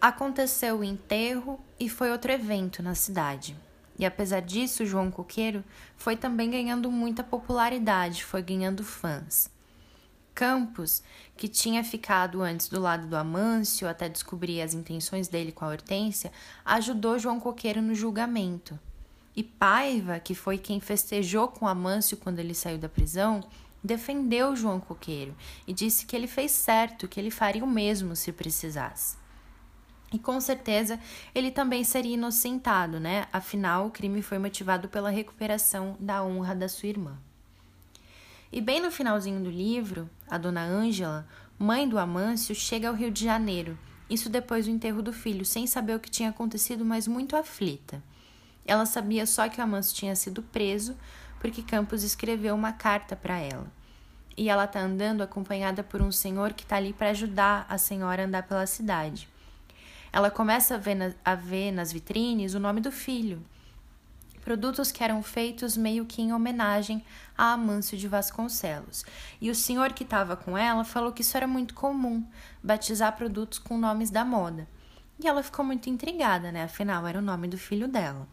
[0.04, 3.56] Aconteceu o enterro e foi outro evento na cidade.
[3.97, 5.64] E apesar disso, João Coqueiro
[5.95, 9.49] foi também ganhando muita popularidade, foi ganhando fãs.
[10.36, 11.01] Campos,
[11.38, 15.70] que tinha ficado antes do lado do Amâncio até descobrir as intenções dele com a
[15.70, 16.34] Hortência,
[16.66, 18.78] ajudou João Coqueiro no julgamento.
[19.34, 23.39] E Paiva, que foi quem festejou com Amâncio quando ele saiu da prisão,
[23.82, 25.34] defendeu João Coqueiro
[25.66, 29.23] e disse que ele fez certo, que ele faria o mesmo se precisasse.
[30.14, 30.99] E com certeza
[31.34, 33.26] ele também seria inocentado, né?
[33.34, 37.18] Afinal, o crime foi motivado pela recuperação da honra da sua irmã.
[38.51, 43.09] E bem no finalzinho do livro, a dona Ângela mãe do Amâncio, chega ao Rio
[43.09, 43.78] de Janeiro,
[44.09, 48.03] isso depois do enterro do filho, sem saber o que tinha acontecido, mas muito aflita.
[48.66, 50.95] Ela sabia só que o Amâncio tinha sido preso,
[51.39, 53.68] porque Campos escreveu uma carta para ela.
[54.36, 58.24] E ela está andando acompanhada por um senhor que está ali para ajudar a senhora
[58.24, 59.30] a andar pela cidade.
[60.14, 63.43] Ela começa a ver, na, a ver nas vitrines o nome do filho.
[64.43, 67.03] Produtos que eram feitos meio que em homenagem
[67.36, 69.03] a Amâncio de Vasconcelos.
[69.41, 72.24] E o senhor que estava com ela falou que isso era muito comum,
[72.61, 74.68] batizar produtos com nomes da moda.
[75.20, 76.64] E ela ficou muito intrigada, né?
[76.64, 78.28] Afinal, era o nome do filho dela.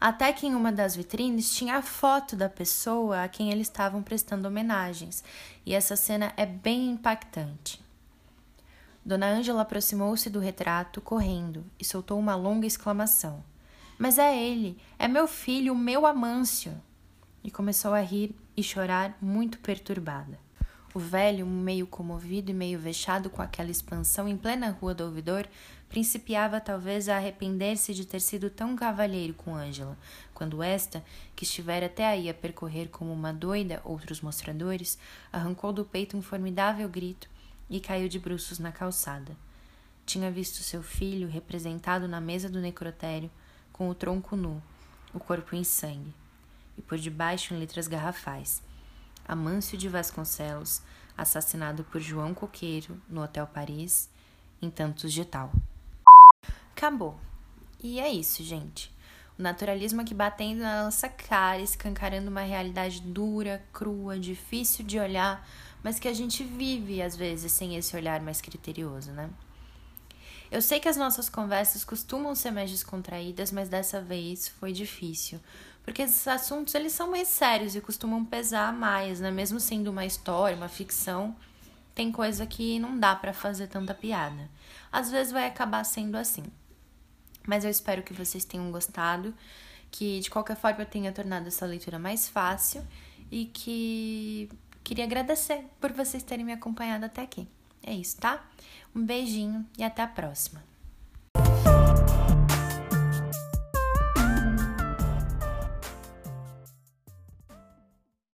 [0.00, 4.00] Até que em uma das vitrines tinha a foto da pessoa a quem eles estavam
[4.00, 5.24] prestando homenagens,
[5.66, 7.89] e essa cena é bem impactante.
[9.10, 13.42] Dona Ângela aproximou-se do retrato, correndo, e soltou uma longa exclamação.
[13.98, 16.80] Mas é ele, é meu filho, o meu Amâncio!
[17.42, 20.38] E começou a rir e chorar, muito perturbada.
[20.94, 25.44] O velho, meio comovido e meio vexado com aquela expansão em plena rua do ouvidor,
[25.88, 29.98] principiava talvez a arrepender-se de ter sido tão cavalheiro com Ângela,
[30.32, 31.04] quando esta,
[31.34, 34.96] que estivera até aí a percorrer como uma doida outros mostradores,
[35.32, 37.28] arrancou do peito um formidável grito
[37.70, 39.34] e caiu de bruços na calçada.
[40.04, 43.30] Tinha visto seu filho representado na mesa do necrotério,
[43.72, 44.62] com o tronco nu,
[45.14, 46.12] o corpo em sangue,
[46.76, 48.60] e por debaixo em letras garrafais
[49.30, 50.82] Amâncio de Vasconcelos,
[51.16, 54.10] assassinado por João Coqueiro no Hotel Paris,
[54.60, 55.52] em tantos de tal.
[56.72, 57.16] Acabou.
[57.80, 58.92] E é isso, gente.
[59.38, 65.48] O naturalismo aqui batendo na nossa cara, escancarando uma realidade dura, crua, difícil de olhar,
[65.82, 69.30] mas que a gente vive às vezes sem esse olhar mais criterioso, né?
[70.50, 75.40] Eu sei que as nossas conversas costumam ser mais descontraídas, mas dessa vez foi difícil,
[75.84, 79.30] porque esses assuntos eles são mais sérios e costumam pesar mais, né?
[79.30, 81.36] Mesmo sendo uma história, uma ficção,
[81.94, 84.50] tem coisa que não dá para fazer tanta piada.
[84.90, 86.44] Às vezes vai acabar sendo assim.
[87.46, 89.34] Mas eu espero que vocês tenham gostado,
[89.90, 92.86] que de qualquer forma eu tenha tornado essa leitura mais fácil
[93.30, 94.48] e que
[94.82, 97.46] Queria agradecer por vocês terem me acompanhado até aqui.
[97.82, 98.44] É isso, tá?
[98.94, 100.62] Um beijinho e até a próxima.